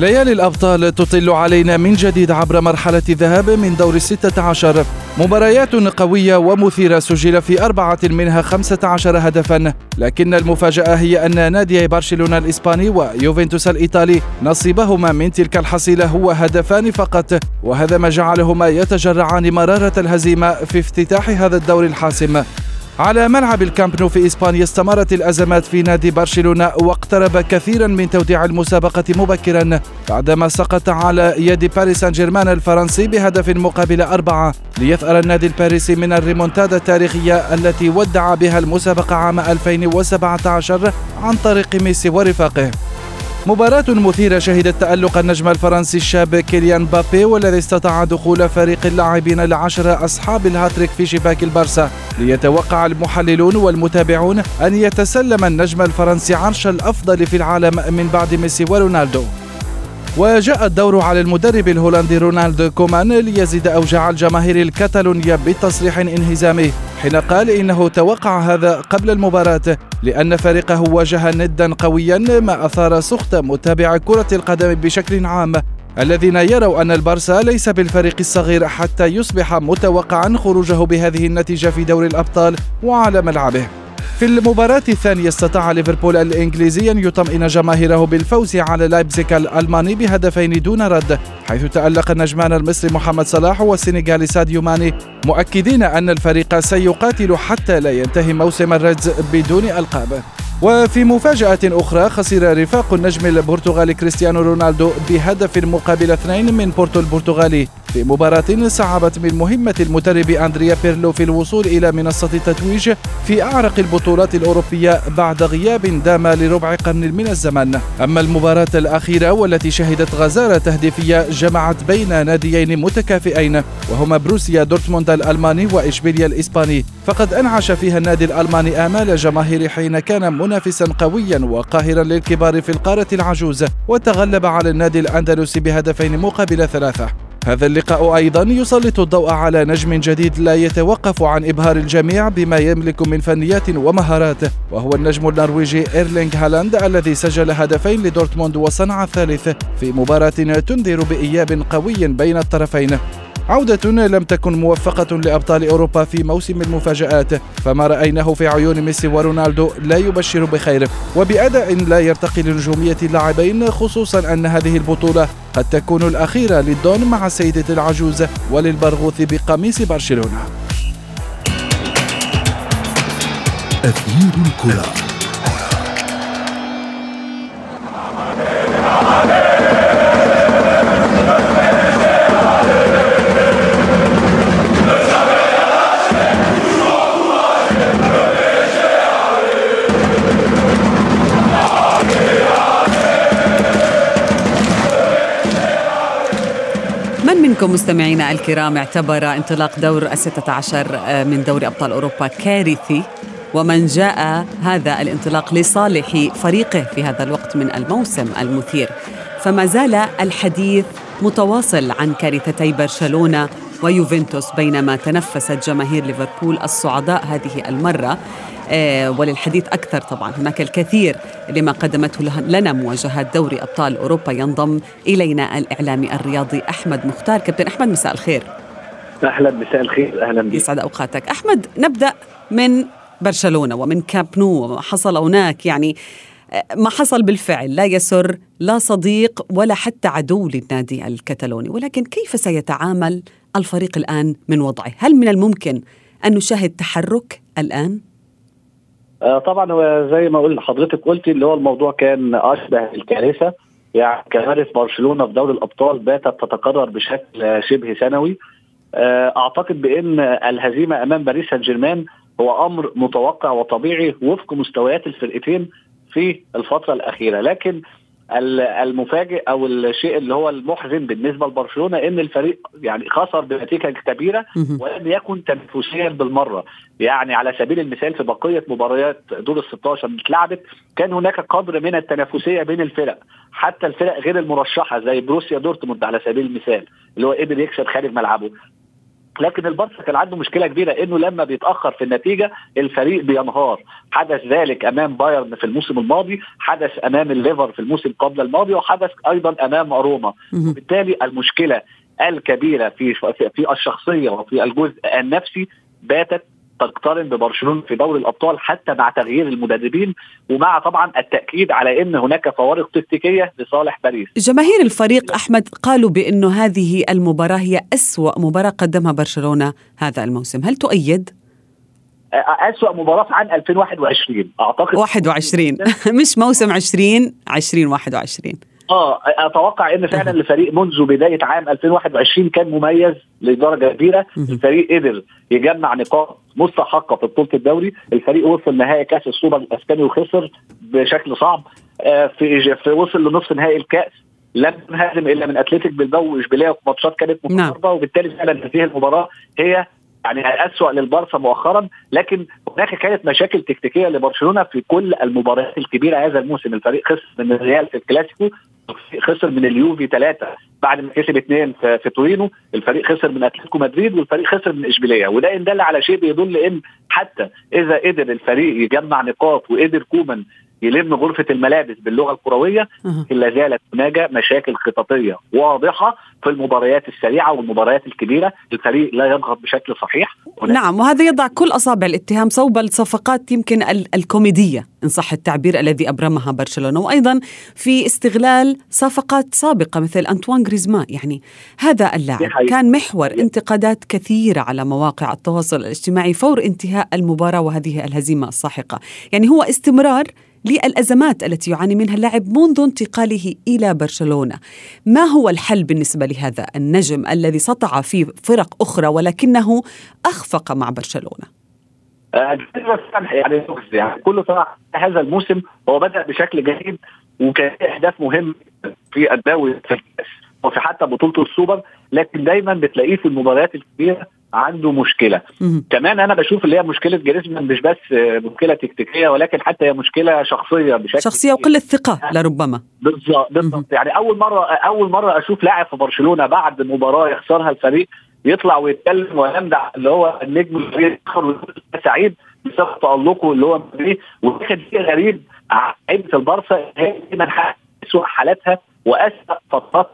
ليالي 0.00 0.32
الأبطال 0.32 0.94
تطل 0.94 1.30
علينا 1.30 1.76
من 1.76 1.94
جديد 1.94 2.30
عبر 2.30 2.60
مرحلة 2.60 3.02
الذهاب 3.08 3.50
من 3.50 3.76
دور 3.76 3.94
الستة 3.94 4.42
عشر. 4.42 4.84
مباريات 5.18 5.74
قوية 5.74 6.36
ومثيرة 6.36 6.98
سجل 6.98 7.42
في 7.42 7.64
أربعة 7.64 7.98
منها 8.02 8.42
خمسة 8.42 8.78
عشر 8.82 9.18
هدفا. 9.18 9.72
لكن 9.98 10.34
المفاجأة 10.34 10.94
هي 10.94 11.26
أن 11.26 11.52
نادي 11.52 11.88
برشلونة 11.88 12.38
الإسباني 12.38 12.88
ويوفنتوس 12.88 13.68
الإيطالي 13.68 14.22
نصيبهما 14.42 15.12
من 15.12 15.32
تلك 15.32 15.56
الحصيلة 15.56 16.06
هو 16.06 16.30
هدفان 16.30 16.90
فقط. 16.90 17.40
وهذا 17.62 17.98
ما 17.98 18.08
جعلهما 18.08 18.68
يتجرعان 18.68 19.52
مرارة 19.52 19.92
الهزيمة 19.98 20.54
في 20.54 20.78
افتتاح 20.78 21.30
هذا 21.30 21.56
الدور 21.56 21.84
الحاسم. 21.84 22.42
على 23.00 23.28
ملعب 23.28 23.62
الكامب 23.62 24.00
نو 24.00 24.08
في 24.08 24.26
إسبانيا 24.26 24.64
استمرت 24.64 25.12
الأزمات 25.12 25.64
في 25.64 25.82
نادي 25.82 26.10
برشلونة 26.10 26.72
واقترب 26.76 27.40
كثيرا 27.40 27.86
من 27.86 28.10
توديع 28.10 28.44
المسابقة 28.44 29.04
مبكرا 29.08 29.80
بعدما 30.08 30.48
سقط 30.48 30.88
على 30.88 31.34
يد 31.38 31.74
باريس 31.74 32.00
سان 32.00 32.12
جيرمان 32.12 32.48
الفرنسي 32.48 33.06
بهدف 33.06 33.48
مقابل 33.48 34.02
أربعة 34.02 34.54
ليثأر 34.78 35.18
النادي 35.18 35.46
الباريسي 35.46 35.94
من 35.94 36.12
الريمونتادا 36.12 36.76
التاريخية 36.76 37.34
التي 37.34 37.88
ودع 37.88 38.34
بها 38.34 38.58
المسابقة 38.58 39.16
عام 39.16 39.40
2017 39.40 40.92
عن 41.22 41.36
طريق 41.44 41.74
ميسي 41.82 42.08
ورفاقه. 42.08 42.70
مباراة 43.46 43.84
مثيرة 43.88 44.38
شهدت 44.38 44.74
تألق 44.80 45.18
النجم 45.18 45.48
الفرنسي 45.48 45.96
الشاب 45.96 46.36
كيليان 46.36 46.86
بابي 46.86 47.24
والذي 47.24 47.58
استطاع 47.58 48.04
دخول 48.04 48.48
فريق 48.48 48.78
اللاعبين 48.84 49.40
العشرة 49.40 50.04
أصحاب 50.04 50.46
الهاتريك 50.46 50.90
في 50.90 51.06
شباك 51.06 51.42
البارسا 51.42 51.90
ليتوقع 52.18 52.86
المحللون 52.86 53.56
والمتابعون 53.56 54.42
أن 54.62 54.74
يتسلم 54.74 55.44
النجم 55.44 55.82
الفرنسي 55.82 56.34
عرش 56.34 56.66
الأفضل 56.66 57.26
في 57.26 57.36
العالم 57.36 57.76
من 57.88 58.08
بعد 58.12 58.34
ميسي 58.34 58.64
ورونالدو. 58.70 59.24
وجاء 60.16 60.66
الدور 60.66 61.00
على 61.00 61.20
المدرب 61.20 61.68
الهولندي 61.68 62.18
رونالدو 62.18 62.70
كومان 62.70 63.12
ليزيد 63.12 63.66
أوجاع 63.66 64.10
الجماهير 64.10 64.62
الكتالونية 64.62 65.38
بتصريح 65.46 65.98
انهزامي. 65.98 66.72
حين 67.02 67.16
قال 67.16 67.50
إنه 67.50 67.88
توقع 67.88 68.40
هذا 68.40 68.80
قبل 68.80 69.10
المباراة 69.10 69.78
لأن 70.02 70.36
فريقه 70.36 70.80
واجه 70.80 71.30
ندا 71.30 71.74
قويا 71.74 72.18
ما 72.18 72.66
أثار 72.66 73.00
سخط 73.00 73.34
متابع 73.34 73.96
كرة 73.96 74.26
القدم 74.32 74.74
بشكل 74.74 75.26
عام 75.26 75.52
الذين 75.98 76.36
يروا 76.36 76.82
أن 76.82 76.90
البارسا 76.90 77.42
ليس 77.42 77.68
بالفريق 77.68 78.16
الصغير 78.20 78.68
حتى 78.68 79.06
يصبح 79.06 79.54
متوقعا 79.54 80.36
خروجه 80.36 80.84
بهذه 80.84 81.26
النتيجة 81.26 81.68
في 81.68 81.84
دوري 81.84 82.06
الأبطال 82.06 82.56
وعلى 82.82 83.22
ملعبه. 83.22 83.66
في 84.20 84.26
المباراة 84.26 84.82
الثانية 84.88 85.28
استطاع 85.28 85.72
ليفربول 85.72 86.16
الإنجليزي 86.16 86.90
أن 86.90 86.98
يطمئن 86.98 87.46
جماهيره 87.46 88.06
بالفوز 88.06 88.56
على 88.56 88.88
لايبزيك 88.88 89.32
الألماني 89.32 89.94
بهدفين 89.94 90.62
دون 90.62 90.82
رد 90.82 91.18
حيث 91.48 91.64
تألق 91.64 92.10
النجمان 92.10 92.52
المصري 92.52 92.92
محمد 92.92 93.26
صلاح 93.26 93.60
والسنغالي 93.60 94.26
ساديو 94.26 94.62
ماني 94.62 94.94
مؤكدين 95.26 95.82
أن 95.82 96.10
الفريق 96.10 96.60
سيقاتل 96.60 97.36
حتى 97.36 97.80
لا 97.80 97.90
ينتهي 97.90 98.32
موسم 98.32 98.72
الريدز 98.72 99.10
بدون 99.32 99.64
ألقاب. 99.64 100.22
وفي 100.62 101.04
مفاجأة 101.04 101.58
أخرى 101.64 102.10
خسر 102.10 102.58
رفاق 102.62 102.94
النجم 102.94 103.26
البرتغالي 103.26 103.94
كريستيانو 103.94 104.40
رونالدو 104.40 104.90
بهدف 105.10 105.64
مقابل 105.64 106.10
اثنين 106.10 106.54
من 106.54 106.70
بورتو 106.70 107.00
البرتغالي. 107.00 107.68
في 107.92 108.04
مباراة 108.04 108.68
صعبت 108.68 109.18
من 109.18 109.34
مهمة 109.34 109.74
المدرب 109.80 110.30
أندريا 110.30 110.76
بيرلو 110.82 111.12
في 111.12 111.22
الوصول 111.22 111.66
إلى 111.66 111.92
منصة 111.92 112.28
التتويج 112.34 112.92
في 113.26 113.42
أعرق 113.42 113.78
البطولات 113.78 114.34
الأوروبية 114.34 115.00
بعد 115.16 115.42
غياب 115.42 116.02
دام 116.04 116.26
لربع 116.26 116.74
قرن 116.74 117.14
من 117.14 117.26
الزمن. 117.26 117.80
أما 118.00 118.20
المباراة 118.20 118.68
الأخيرة 118.74 119.30
والتي 119.30 119.70
شهدت 119.70 120.14
غزارة 120.14 120.58
تهديفية 120.58 121.26
جمعت 121.30 121.84
بين 121.84 122.26
ناديين 122.26 122.80
متكافئين 122.80 123.62
وهما 123.90 124.16
بروسيا 124.16 124.64
دورتموند 124.64 125.10
الألماني 125.10 125.68
وإشبيليا 125.72 126.26
الإسباني. 126.26 126.84
فقد 127.06 127.34
أنعش 127.34 127.72
فيها 127.72 127.98
النادي 127.98 128.24
الألماني 128.24 128.86
آمال 128.86 129.16
جماهير 129.16 129.68
حين 129.68 129.98
كان 129.98 130.32
منافسا 130.32 130.84
قويا 130.98 131.38
وقاهرا 131.38 132.02
للكبار 132.02 132.62
في 132.62 132.68
القارة 132.68 133.06
العجوز 133.12 133.64
وتغلب 133.88 134.46
على 134.46 134.70
النادي 134.70 135.00
الأندلسي 135.00 135.60
بهدفين 135.60 136.18
مقابل 136.18 136.68
ثلاثة. 136.68 137.29
هذا 137.46 137.66
اللقاء 137.66 138.16
أيضا 138.16 138.42
يسلط 138.42 139.00
الضوء 139.00 139.30
على 139.30 139.64
نجم 139.64 139.94
جديد 139.94 140.38
لا 140.38 140.54
يتوقف 140.54 141.22
عن 141.22 141.44
إبهار 141.44 141.76
الجميع 141.76 142.28
بما 142.28 142.56
يملك 142.56 143.08
من 143.08 143.20
فنيات 143.20 143.68
ومهارات 143.68 144.36
وهو 144.70 144.90
النجم 144.94 145.28
النرويجي 145.28 145.84
إيرلينغ 145.94 146.36
هالاند 146.36 146.74
الذي 146.74 147.14
سجل 147.14 147.50
هدفين 147.50 148.02
لدورتموند 148.02 148.56
وصنع 148.56 149.04
الثالث 149.04 149.48
في 149.80 149.92
مباراة 149.92 150.30
تنذر 150.66 151.02
بإياب 151.02 151.62
قوي 151.70 152.08
بين 152.08 152.36
الطرفين. 152.36 152.98
عودة 153.50 153.90
لم 153.90 154.22
تكن 154.22 154.60
موفقة 154.60 155.16
لأبطال 155.16 155.68
أوروبا 155.68 156.04
في 156.04 156.22
موسم 156.22 156.62
المفاجآت 156.62 157.34
فما 157.64 157.86
رأيناه 157.86 158.34
في 158.34 158.48
عيون 158.48 158.80
ميسي 158.80 159.06
ورونالدو 159.08 159.70
لا 159.82 159.96
يبشر 159.96 160.44
بخير 160.44 160.88
وبأداء 161.16 161.74
لا 161.74 162.00
يرتقي 162.00 162.42
لنجومية 162.42 162.96
اللاعبين 163.02 163.70
خصوصا 163.70 164.32
أن 164.32 164.46
هذه 164.46 164.76
البطولة 164.76 165.28
قد 165.54 165.64
تكون 165.70 166.02
الأخيرة 166.02 166.60
للدون 166.60 167.04
مع 167.04 167.26
السيدة 167.26 167.64
العجوز 167.70 168.24
وللبرغوث 168.50 169.22
بقميص 169.22 169.82
برشلونة. 169.82 170.44
أثير 173.84 174.32
الكرة. 174.46 175.09
منكم 197.60 197.74
مستمعينا 197.74 198.30
الكرام 198.30 198.76
اعتبر 198.76 199.32
انطلاق 199.32 199.80
دور 199.80 200.06
الستة 200.06 200.52
عشر 200.52 200.86
آه، 201.06 201.24
من 201.24 201.44
دوري 201.44 201.66
أبطال 201.66 201.92
أوروبا 201.92 202.26
كارثي 202.26 203.02
ومن 203.54 203.86
جاء 203.86 204.46
هذا 204.62 205.00
الانطلاق 205.00 205.54
لصالح 205.54 206.28
فريقه 206.34 206.82
في 206.94 207.04
هذا 207.04 207.22
الوقت 207.22 207.56
من 207.56 207.74
الموسم 207.74 208.26
المثير. 208.40 208.88
فما 209.40 209.66
زال 209.66 209.94
الحديث 209.94 210.84
متواصل 211.22 211.90
عن 211.90 212.14
كارثتي 212.14 212.72
برشلونة 212.72 213.48
ويوفنتوس 213.82 214.46
بينما 214.56 214.96
تنفست 214.96 215.58
جماهير 215.66 216.04
ليفربول 216.04 216.58
الصعداء 216.58 217.24
هذه 217.24 217.68
المرة. 217.68 218.12
آه، 218.12 218.18
وللحديث 219.18 219.68
أكثر 219.68 220.00
طبعا. 220.00 220.30
هناك 220.30 220.60
الكثير 220.60 221.16
لما 221.48 221.72
قدمته 221.72 222.40
لنا 222.40 222.72
مواجهات 222.72 223.34
دوري 223.34 223.62
أبطال 223.62 223.96
أوروبا. 223.96 224.32
ينضم 224.32 224.80
إلينا 225.06 225.58
الإعلامي 225.58 226.14
الرياضي 226.14 226.62
أحمد 226.68 227.06
مختار. 227.06 227.40
كابتن 227.40 227.66
أحمد 227.66 227.88
مساء 227.88 228.12
الخير. 228.12 228.42
أهلا 229.24 229.50
مساء 229.50 229.80
الخير. 229.80 230.28
أهلا 230.28 230.42
بك. 230.42 230.54
يسعد 230.54 230.78
أوقاتك. 230.78 231.28
أحمد 231.28 231.66
نبدأ 231.78 232.12
من 232.50 232.84
برشلونة 233.20 233.74
ومن 233.74 234.00
كاب 234.00 234.26
نو. 234.36 234.46
وما 234.46 234.80
حصل 234.80 235.16
هناك 235.16 235.66
يعني 235.66 235.96
آه، 236.52 236.64
ما 236.76 236.90
حصل 236.90 237.22
بالفعل. 237.22 237.74
لا 237.74 237.84
يسر 237.84 238.38
لا 238.60 238.78
صديق 238.78 239.46
ولا 239.52 239.74
حتى 239.74 240.08
عدو 240.08 240.48
للنادي 240.48 241.06
الكتالوني. 241.06 241.68
ولكن 241.68 242.04
كيف 242.04 242.40
سيتعامل 242.40 243.22
الفريق 243.56 243.98
الآن 243.98 244.34
من 244.48 244.60
وضعه؟ 244.60 244.92
هل 244.98 245.14
من 245.14 245.28
الممكن 245.28 245.82
أن 246.24 246.34
نشاهد 246.34 246.70
تحرك 246.70 247.40
الآن؟ 247.58 248.00
آه 249.22 249.38
طبعا 249.38 249.72
هو 249.72 250.08
زي 250.10 250.28
ما 250.28 250.38
قلت 250.38 250.60
حضرتك 250.60 251.04
قلتي 251.04 251.30
اللي 251.30 251.46
هو 251.46 251.54
الموضوع 251.54 251.92
كان 251.92 252.34
أشبه 252.34 252.92
الكارثه 252.94 253.52
يعني 253.94 254.24
كارثة 254.30 254.72
برشلونة 254.74 255.26
في 255.26 255.32
دوري 255.32 255.52
الأبطال 255.52 255.98
باتت 255.98 256.40
تتكرر 256.40 256.84
بشكل 256.84 257.62
شبه 257.68 257.94
سنوي. 257.94 258.38
آه 258.94 259.32
أعتقد 259.36 259.80
بإن 259.80 260.20
الهزيمة 260.20 261.02
أمام 261.02 261.24
باريس 261.24 261.50
سان 261.50 261.60
جيرمان 261.60 262.04
هو 262.40 262.66
أمر 262.66 262.92
متوقع 262.96 263.50
وطبيعي 263.50 264.14
وفق 264.22 264.52
مستويات 264.52 265.06
الفرقتين 265.06 265.68
في 266.12 266.40
الفترة 266.56 266.92
الأخيرة. 266.92 267.40
لكن 267.40 267.82
المفاجئ 268.32 269.42
أو 269.48 269.66
الشيء 269.66 270.16
اللي 270.16 270.34
هو 270.34 270.48
المحزن 270.48 271.06
بالنسبة 271.06 271.46
لبرشلونة 271.46 271.98
إن 271.98 272.18
الفريق 272.18 272.58
يعني 272.82 273.10
خسر 273.10 273.40
بنتيجة 273.40 273.94
كبيرة 274.06 274.46
ولم 274.80 275.06
يكن 275.12 275.44
تنافسيا 275.44 276.08
بالمرة. 276.08 276.64
يعني 277.00 277.34
على 277.34 277.54
سبيل 277.58 277.80
المثال 277.80 278.14
في 278.14 278.22
بقية 278.22 278.64
مباريات 278.68 279.22
دور 279.40 279.58
ال 279.58 279.64
16 279.64 280.08
اللي 280.08 280.22
اتلعبت 280.22 280.62
كان 280.96 281.12
هناك 281.12 281.40
قدر 281.40 281.80
من 281.80 281.94
التنافسية 281.94 282.62
بين 282.62 282.80
الفرق. 282.80 283.18
حتى 283.52 283.86
الفرق 283.86 284.20
غير 284.20 284.38
المرشحة 284.38 285.00
زي 285.00 285.20
بروسيا 285.20 285.58
دورتموند 285.58 286.04
على 286.04 286.20
سبيل 286.24 286.46
المثال 286.46 286.86
اللي 287.16 287.26
هو 287.26 287.32
قدر 287.32 287.58
يكسب 287.58 287.86
خارج 287.86 288.12
ملعبه. 288.12 288.50
لكن 289.40 289.66
البارسا 289.66 290.02
كان 290.02 290.16
عنده 290.16 290.36
مشكلة 290.36 290.66
كبيرة 290.66 290.92
إنه 290.92 291.18
لما 291.18 291.44
بيتأخر 291.44 291.92
في 291.92 292.04
النتيجة 292.04 292.50
الفريق 292.76 293.24
بينهار. 293.24 293.80
حدث 294.10 294.46
ذلك 294.46 294.84
أمام 294.84 295.16
بايرن 295.16 295.54
في 295.54 295.64
الموسم 295.64 295.98
الماضي 295.98 296.40
حدث 296.58 296.90
أمام 297.04 297.30
الليفر 297.30 297.72
في 297.72 297.78
الموسم 297.78 298.12
قبل 298.18 298.40
الماضي 298.40 298.74
وحدث 298.74 299.10
أيضا 299.28 299.56
أمام 299.64 299.92
روما. 299.92 300.32
وبالتالي 300.70 301.16
المشكلة 301.22 301.82
الكبيرة 302.20 302.88
في 302.88 303.14
في 303.54 303.72
الشخصية 303.72 304.30
وفي 304.30 304.64
الجزء 304.64 305.20
النفسي 305.20 305.68
باتت 306.02 306.42
تقترن 306.80 307.28
ببرشلونة 307.28 307.80
في 307.80 307.96
دوري 307.96 308.18
الأبطال 308.18 308.60
حتى 308.60 308.94
مع 308.94 309.10
تغيير 309.10 309.48
المدربين 309.48 310.14
ومع 310.50 310.78
طبعا 310.78 311.12
التأكيد 311.16 311.70
على 311.70 312.02
إن 312.02 312.14
هناك 312.14 312.56
فوارق 312.56 312.90
تكتيكية 312.90 313.52
لصالح 313.58 313.98
باريس. 314.04 314.28
جماهير 314.36 314.80
الفريق 314.82 315.34
أحمد 315.34 315.68
قالوا 315.82 316.10
بانه 316.10 316.50
هذه 316.64 317.04
المباراة 317.10 317.56
هي 317.58 317.80
أسوأ 317.94 318.38
مباراة 318.38 318.70
قدمها 318.70 319.12
برشلونة 319.12 319.72
هذا 319.98 320.24
الموسم، 320.24 320.64
هل 320.64 320.76
تؤيد؟ 320.76 321.30
أسوأ 322.32 322.92
مباراة 322.92 323.26
عام 323.30 323.50
2021 323.50 324.52
أعتقد 324.60 324.96
21 324.96 325.76
مش 326.20 326.38
موسم 326.38 326.72
20 326.72 327.34
2021 327.56 328.69
آه 328.90 329.20
أتوقع 329.26 329.94
إن 329.94 330.06
فعلا 330.06 330.30
الفريق 330.30 330.74
منذ 330.74 331.04
بداية 331.04 331.38
عام 331.42 331.68
2021 331.68 332.48
كان 332.48 332.70
مميز 332.70 333.14
لدرجة 333.40 333.92
كبيرة. 333.92 334.26
الفريق 334.36 334.92
قدر 334.92 335.22
يجمع 335.50 335.94
نقاط 335.94 336.38
مستحقة 336.56 337.16
في 337.16 337.26
بطولة 337.26 337.48
الدوري. 337.54 337.92
الفريق 338.12 338.46
وصل 338.46 338.76
نهائي 338.76 339.04
كأس 339.04 339.26
السوبر 339.26 339.56
الأسباني 339.56 340.02
وخسر 340.02 340.50
بشكل 340.80 341.36
صعب. 341.36 341.62
آه، 342.00 342.26
في 342.26 342.74
في 342.74 342.90
وصل 342.90 343.24
لنصف 343.28 343.52
نهائي 343.52 343.76
الكأس. 343.76 344.12
لم 344.54 344.74
ينهزم 344.90 345.28
إلا 345.28 345.46
من 345.46 345.56
أتلتيك 345.56 345.92
بالباو 345.92 346.34
وإشبيلية 346.34 346.70
في 346.70 346.78
ماتشات 346.86 347.16
كانت 347.18 347.50
نعم. 347.50 347.68
مقاربه 347.68 347.90
وبالتالي 347.90 348.30
فعلا 348.30 348.66
هذه 348.66 348.84
المباراة 348.84 349.28
هي 349.58 349.86
يعني 350.24 350.66
أسوأ 350.66 350.92
للبارسا 350.92 351.38
مؤخرا. 351.38 351.88
لكن 352.12 352.46
هناك 352.76 352.94
كانت 352.94 353.26
مشاكل 353.26 353.62
تكتيكية 353.62 354.08
لبرشلونة 354.08 354.62
في 354.62 354.82
كل 354.88 355.14
المباريات 355.22 355.78
الكبيرة 355.78 356.26
هذا 356.26 356.38
الموسم. 356.38 356.74
الفريق 356.74 357.02
خسر 357.06 357.34
من 357.38 357.52
الريال 357.52 357.86
في 357.86 357.96
الكلاسيكو. 357.96 358.50
خسر 359.20 359.50
من 359.50 359.64
اليوفي 359.64 360.06
ثلاثة 360.06 360.46
بعد 360.82 361.00
ما 361.00 361.08
كسب 361.08 361.36
اثنين 361.36 361.72
في, 361.80 362.10
تورينو 362.10 362.50
الفريق 362.74 363.06
خسر 363.06 363.28
من 363.28 363.44
أتلتيكو 363.44 363.78
مدريد 363.78 364.14
والفريق 364.14 364.46
خسر 364.46 364.72
من 364.72 364.84
إشبيلية. 364.84 365.28
وده 365.28 365.56
إن 365.56 365.64
دل 365.64 365.80
على 365.80 366.02
شيء 366.02 366.16
بيدل 366.16 366.56
إن 366.56 366.80
حتى 367.08 367.48
إذا 367.72 367.96
قدر 367.96 368.32
الفريق 368.32 368.84
يجمع 368.84 369.22
نقاط 369.22 369.70
وقدر 369.70 370.02
كومان 370.02 370.44
يلم 370.82 371.14
غرفة 371.14 371.44
الملابس 371.50 371.96
باللغة 371.98 372.32
الكروية 372.32 372.88
لا 373.30 373.54
زالت 373.54 373.80
هناك 373.94 374.30
مشاكل 374.32 374.74
خططية 374.74 375.36
واضحة 375.52 376.16
في 376.42 376.50
المباريات 376.50 377.08
السريعة 377.08 377.52
والمباريات 377.52 378.06
الكبيرة 378.06 378.52
الفريق 378.72 379.14
لا 379.14 379.26
يضغط 379.26 379.58
بشكل 379.58 379.94
صحيح. 380.02 380.36
نعم 380.68 381.00
وهذا 381.00 381.24
يضع 381.24 381.46
كل 381.46 381.68
أصابع 381.68 382.06
الاتهام 382.06 382.48
صوب 382.48 382.78
الصفقات 382.78 383.52
يمكن 383.52 383.82
الكوميدية 384.14 384.86
إن 385.04 385.08
صح 385.08 385.32
التعبير 385.32 385.80
الذي 385.80 386.08
أبرمها 386.08 386.52
برشلونة. 386.52 387.00
وأيضا 387.00 387.40
في 387.74 388.06
استغلال 388.06 388.76
صفقات 388.90 389.54
سابقة 389.54 390.00
مثل 390.00 390.20
انطوان 390.20 390.66
غريزمان 390.66 391.06
يعني 391.08 391.42
هذا 391.78 392.16
اللاعب 392.16 392.40
كان 392.68 392.90
محور 392.90 393.30
انتقادات 393.30 394.04
كثيرة 394.04 394.60
على 394.60 394.84
مواقع 394.84 395.32
التواصل 395.32 395.76
الاجتماعي 395.76 396.34
فور 396.34 396.64
انتهاء 396.64 397.08
المباراة 397.12 397.60
وهذه 397.60 398.04
الهزيمة 398.04 398.48
الساحقة. 398.48 399.00
يعني 399.32 399.48
هو 399.48 399.62
استمرار 399.62 400.24
للأزمات 400.64 401.42
التي 401.42 401.70
يعاني 401.70 401.94
منها 401.94 402.14
اللاعب 402.14 402.42
منذ 402.58 402.80
انتقاله 402.80 403.54
إلى 403.68 403.94
برشلونة. 403.94 404.54
ما 405.06 405.24
هو 405.24 405.48
الحل 405.48 405.84
بالنسبة 405.84 406.26
لهذا 406.26 406.66
النجم 406.76 407.26
الذي 407.26 407.58
سطع 407.58 408.00
في 408.00 408.24
فرق 408.24 408.82
أخرى 408.82 409.06
ولكنه 409.06 409.82
أخفق 410.26 410.72
مع 410.72 410.90
برشلونة؟ 410.90 411.60
آه، 412.34 412.58
يعني 413.32 413.62
يعني 413.92 414.20
كل 414.22 414.44
صراحة 414.48 414.78
هذا 414.94 415.20
الموسم 415.20 415.62
هو 415.88 415.98
بدأ 415.98 416.22
بشكل 416.22 416.64
جيد 416.64 416.98
وكان 417.40 417.76
أهداف 417.82 418.20
مهم 418.20 418.54
في 419.12 419.34
الدوري 419.34 419.80
في 419.88 419.96
وفي 420.64 420.80
حتى 420.80 421.06
بطولة 421.06 421.42
السوبر 421.42 421.82
لكن 422.12 422.44
دايما 422.44 422.74
بتلاقيه 422.74 423.16
في 423.16 423.28
المباريات 423.28 423.74
الكبيرة 423.74 424.26
عنده 424.54 424.92
مشكلة. 424.92 425.40
كمان 425.90 426.20
أنا 426.20 426.34
بشوف 426.34 426.64
اللي 426.64 426.76
هي 426.76 426.82
مشكلة 426.82 427.16
جريزمان 427.16 427.64
مش 427.64 427.80
بس 427.80 427.96
مشكلة 428.44 428.74
تكتيكية 428.74 429.28
ولكن 429.28 429.60
حتى 429.60 429.84
هي 429.84 429.92
مشكلة 429.92 430.42
شخصية 430.42 430.96
بشكل 430.96 431.22
شخصية 431.22 431.54
كبير. 431.54 431.66
وقلة 431.66 431.78
ثقة 431.78 432.20
لربما 432.32 432.80
بالظبط 433.02 433.52
بالظبط 433.52 433.92
يعني 433.92 434.16
أول 434.16 434.38
مرة 434.38 434.64
أول 434.64 435.10
مرة 435.10 435.38
أشوف 435.38 435.64
لاعب 435.64 435.86
في 435.86 435.96
برشلونة 435.96 436.46
بعد 436.46 436.82
مباراة 436.82 437.28
يخسرها 437.28 437.70
الفريق 437.70 438.08
يطلع 438.44 438.76
ويتكلم 438.76 439.38
ويمدح 439.38 439.92
اللي 439.96 440.10
هو 440.10 440.40
النجم 440.42 440.76
الفريق 440.76 441.20
سعيد 442.04 442.34
بسبب 442.64 443.00
تألقه 443.02 443.52
اللي 443.52 443.66
هو 443.66 443.82
واخد 444.42 444.78
شيء 444.90 445.02
غريب 445.02 445.42
لعيبة 446.08 446.38
البارسا 446.38 446.92
هي 446.96 447.14
دايما 447.30 447.48
اسوء 448.04 448.24
حالاتها 448.24 448.78
واسوء 449.04 449.58
فترات 449.70 450.10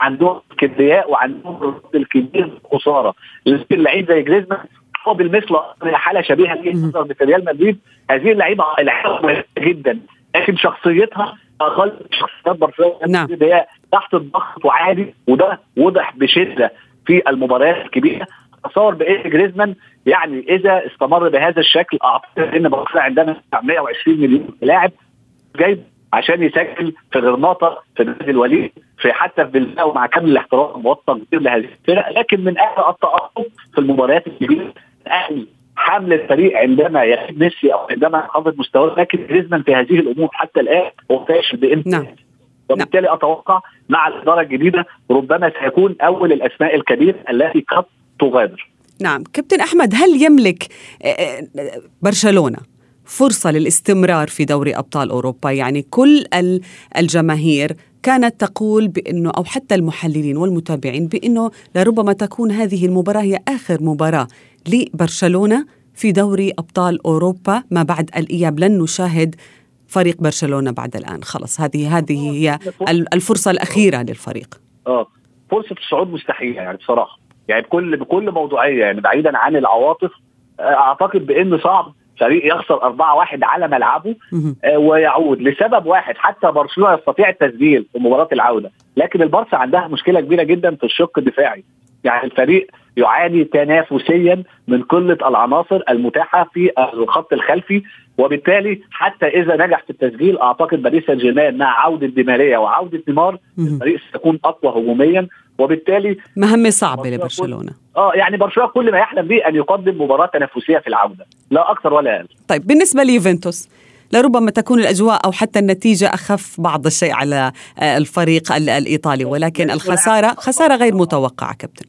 عندهم 0.00 0.40
كبرياء 0.58 1.10
وعندهم 1.10 1.56
الرد 1.56 1.94
الكبير 1.94 2.50
خساره 2.72 3.14
لكن 3.46 3.74
اللعيب 3.74 4.12
زي 4.12 4.22
جريزمان 4.22 4.64
هو 5.08 5.14
بالمثل 5.14 5.56
حالة 5.82 6.22
شبيهة 6.22 6.54
ليه 6.54 6.72
في 7.18 7.24
ريال 7.24 7.44
مدريد. 7.44 7.78
هذه 8.10 8.32
اللعيبة 8.32 8.64
لعيبه 8.78 9.44
جدا 9.58 10.00
لكن 10.34 10.56
شخصيتها 10.56 11.38
أقل 11.60 11.92
شخصيات 12.10 12.56
برشلونة 12.56 12.96
نعم. 13.08 13.28
هي 13.42 13.66
تحت 13.92 14.14
الضغط 14.14 14.64
وعادي 14.64 15.14
وده 15.28 15.60
وضح 15.76 16.16
بشدة 16.16 16.72
في 17.06 17.22
المباريات 17.28 17.76
الكبيرة. 17.76 18.26
اتصور 18.64 18.94
بان 18.94 19.30
جريزمان؟ 19.30 19.74
يعني 20.06 20.44
إذا 20.48 20.86
استمر 20.86 21.28
بهذا 21.28 21.60
الشكل 21.60 21.98
أعتقد 22.04 22.54
إن 22.54 22.68
برشلونة 22.68 23.04
عندنا 23.04 23.36
120 23.62 24.20
مليون 24.20 24.48
لاعب 24.62 24.90
جايب 25.56 25.84
عشان 26.12 26.42
يسجل 26.42 26.94
في 27.12 27.18
غرناطه 27.18 27.82
في 27.96 28.04
نادي 28.04 28.30
الوليد 28.30 28.72
في 28.98 29.12
حتى 29.12 29.44
في 29.44 29.50
بلباو 29.50 29.92
مع 29.92 30.06
كامل 30.06 30.30
الاحترام 30.30 30.82
موطن 30.82 31.20
كتير 31.20 31.40
لهذه 31.40 31.68
الفرق 31.88 32.18
لكن 32.18 32.40
من 32.40 32.58
أجل 32.58 32.88
التألق 32.88 33.46
في 33.72 33.78
المباريات 33.78 34.26
الكبيرة 34.26 34.72
أجل 35.06 35.46
حمل 35.76 36.12
الفريق 36.12 36.58
عندما 36.58 37.04
يغيب 37.04 37.42
ميسي 37.42 37.72
أو 37.72 37.78
عندما 37.90 38.18
ينخفض 38.18 38.58
مستواه 38.58 39.00
لكن 39.00 39.26
جريزمان 39.26 39.62
في 39.62 39.74
هذه 39.74 39.98
الأمور 39.98 40.28
حتى 40.32 40.60
الآن 40.60 40.90
هو 41.10 41.24
فاشل 41.24 41.56
بامتياز 41.56 41.94
نعم. 41.94 42.06
وبالتالي 42.68 43.14
أتوقع 43.14 43.60
مع 43.88 44.08
الإدارة 44.08 44.40
الجديدة 44.40 44.86
ربما 45.10 45.52
سيكون 45.62 45.96
أول 46.00 46.32
الأسماء 46.32 46.74
الكبيره 46.74 47.18
التي 47.30 47.64
قد 47.68 47.84
تغادر. 48.20 48.68
نعم. 49.00 49.22
كابتن 49.32 49.60
أحمد 49.60 49.94
هل 49.94 50.22
يملك 50.22 50.66
آه، 51.04 51.08
آه، 51.08 51.42
برشلونة؟ 52.02 52.58
فرصة 53.08 53.50
للاستمرار 53.50 54.28
في 54.28 54.44
دوري 54.44 54.76
أبطال 54.76 55.10
أوروبا. 55.10 55.50
يعني 55.50 55.82
كل 55.82 56.24
ال- 56.34 56.60
الجماهير 56.96 57.76
كانت 58.02 58.40
تقول 58.44 58.88
بأنه 58.88 59.30
أو 59.36 59.44
حتى 59.44 59.74
المحللين 59.74 60.36
والمتابعين 60.36 61.06
بأنه 61.06 61.50
لربما 61.74 62.12
تكون 62.12 62.50
هذه 62.50 62.86
المباراة 62.86 63.20
هي 63.20 63.38
آخر 63.48 63.82
مباراة 63.82 64.28
لبرشلونة 64.68 65.66
في 65.94 66.12
دوري 66.12 66.52
أبطال 66.58 67.06
أوروبا. 67.06 67.62
ما 67.70 67.82
بعد 67.82 68.10
الإياب 68.16 68.60
لن 68.60 68.78
نشاهد 68.78 69.34
فريق 69.86 70.16
برشلونة 70.22 70.70
بعد 70.70 70.96
الآن. 70.96 71.22
خلص 71.24 71.60
هذه 71.60 71.98
هذه 71.98 72.30
هي 72.32 72.58
ال- 72.88 73.14
الفرصة 73.14 73.50
الأخيرة 73.50 74.02
للفريق. 74.02 74.60
آه 74.86 75.06
فرصة 75.50 75.74
الصعود 75.84 76.08
مستحيلة 76.12 76.56
يعني 76.62 76.76
بصراحة. 76.76 77.18
يعني 77.48 77.62
بكل 77.62 77.96
بكل 77.96 78.30
موضوعية 78.30 78.80
يعني 78.80 79.00
بعيدا 79.00 79.38
عن 79.38 79.56
العواطف 79.56 80.10
آه، 80.60 80.62
أعتقد 80.62 81.26
بأن 81.26 81.58
صعب 81.58 81.94
فريق 82.20 82.46
يخسر 82.54 82.76
4-1 82.76 83.42
على 83.42 83.68
ملعبه. 83.68 84.14
آه، 84.64 84.78
ويعود 84.78 85.40
لسبب 85.42 85.86
واحد 85.86 86.14
حتى 86.16 86.46
برشلونة 86.46 86.94
يستطيع 86.94 87.28
التسجيل 87.28 87.86
في 87.92 87.98
مباراة 87.98 88.28
العودة 88.32 88.70
لكن 88.96 89.22
البارسا 89.22 89.56
عندها 89.56 89.88
مشكلة 89.88 90.20
كبيرة 90.20 90.42
جدا 90.42 90.74
في 90.74 90.84
الشق 90.84 91.18
الدفاعي 91.18 91.64
يعني 92.04 92.24
الفريق 92.24 92.66
يعاني 92.96 93.44
تنافسيا 93.44 94.42
من 94.68 94.82
قلة 94.82 95.28
العناصر 95.28 95.80
المتاحة 95.88 96.50
في 96.54 96.70
الخط 96.94 97.32
الخلفي 97.32 97.82
وبالتالي 98.18 98.80
حتى 98.90 99.26
إذا 99.26 99.66
نجح 99.66 99.82
في 99.82 99.90
التسجيل 99.90 100.38
أعتقد 100.38 100.82
باريس 100.82 101.04
سان 101.06 101.18
جيرمان 101.18 101.58
مع 101.58 101.80
عودة 101.84 102.06
دي 102.06 102.22
ماريا 102.22 102.58
وعودة 102.58 103.02
نيمار 103.08 103.38
مهم. 103.56 103.74
الفريق 103.74 104.00
سيكون 104.12 104.38
أقوى 104.44 104.72
هجوميا. 104.82 105.28
وبالتالي 105.58 106.16
مهمة 106.36 106.70
صعبة 106.70 107.02
برشلونة 107.02 107.16
لبرشلونة. 107.16 107.72
آه 107.96 108.12
يعني 108.14 108.36
برشلونة 108.36 108.68
كل 108.70 108.92
ما 108.92 108.98
يحلم 108.98 109.26
به 109.28 109.48
أن 109.48 109.54
يقدم 109.56 110.02
مباراة 110.02 110.26
تنافسية 110.26 110.78
في 110.78 110.86
العودة. 110.88 111.26
لا 111.50 111.70
أكثر 111.70 111.94
ولا 111.94 112.16
أقل. 112.16 112.28
طيب 112.48 112.66
بالنسبة 112.66 113.02
ليوفنتوس 113.02 113.68
لربما 114.12 114.50
تكون 114.50 114.78
الأجواء 114.80 115.20
أو 115.26 115.32
حتى 115.32 115.58
النتيجة 115.58 116.06
أخف 116.14 116.60
بعض 116.60 116.86
الشيء 116.86 117.12
على 117.12 117.52
آه، 117.80 117.96
الفريق 117.96 118.52
ال- 118.52 118.68
الإيطالي 118.68 119.24
ولكن 119.24 119.70
الخسارة 119.70 120.28
خسارة 120.28 120.76
غير 120.76 120.94
متوقعة 120.94 121.54
كابتن. 121.54 121.86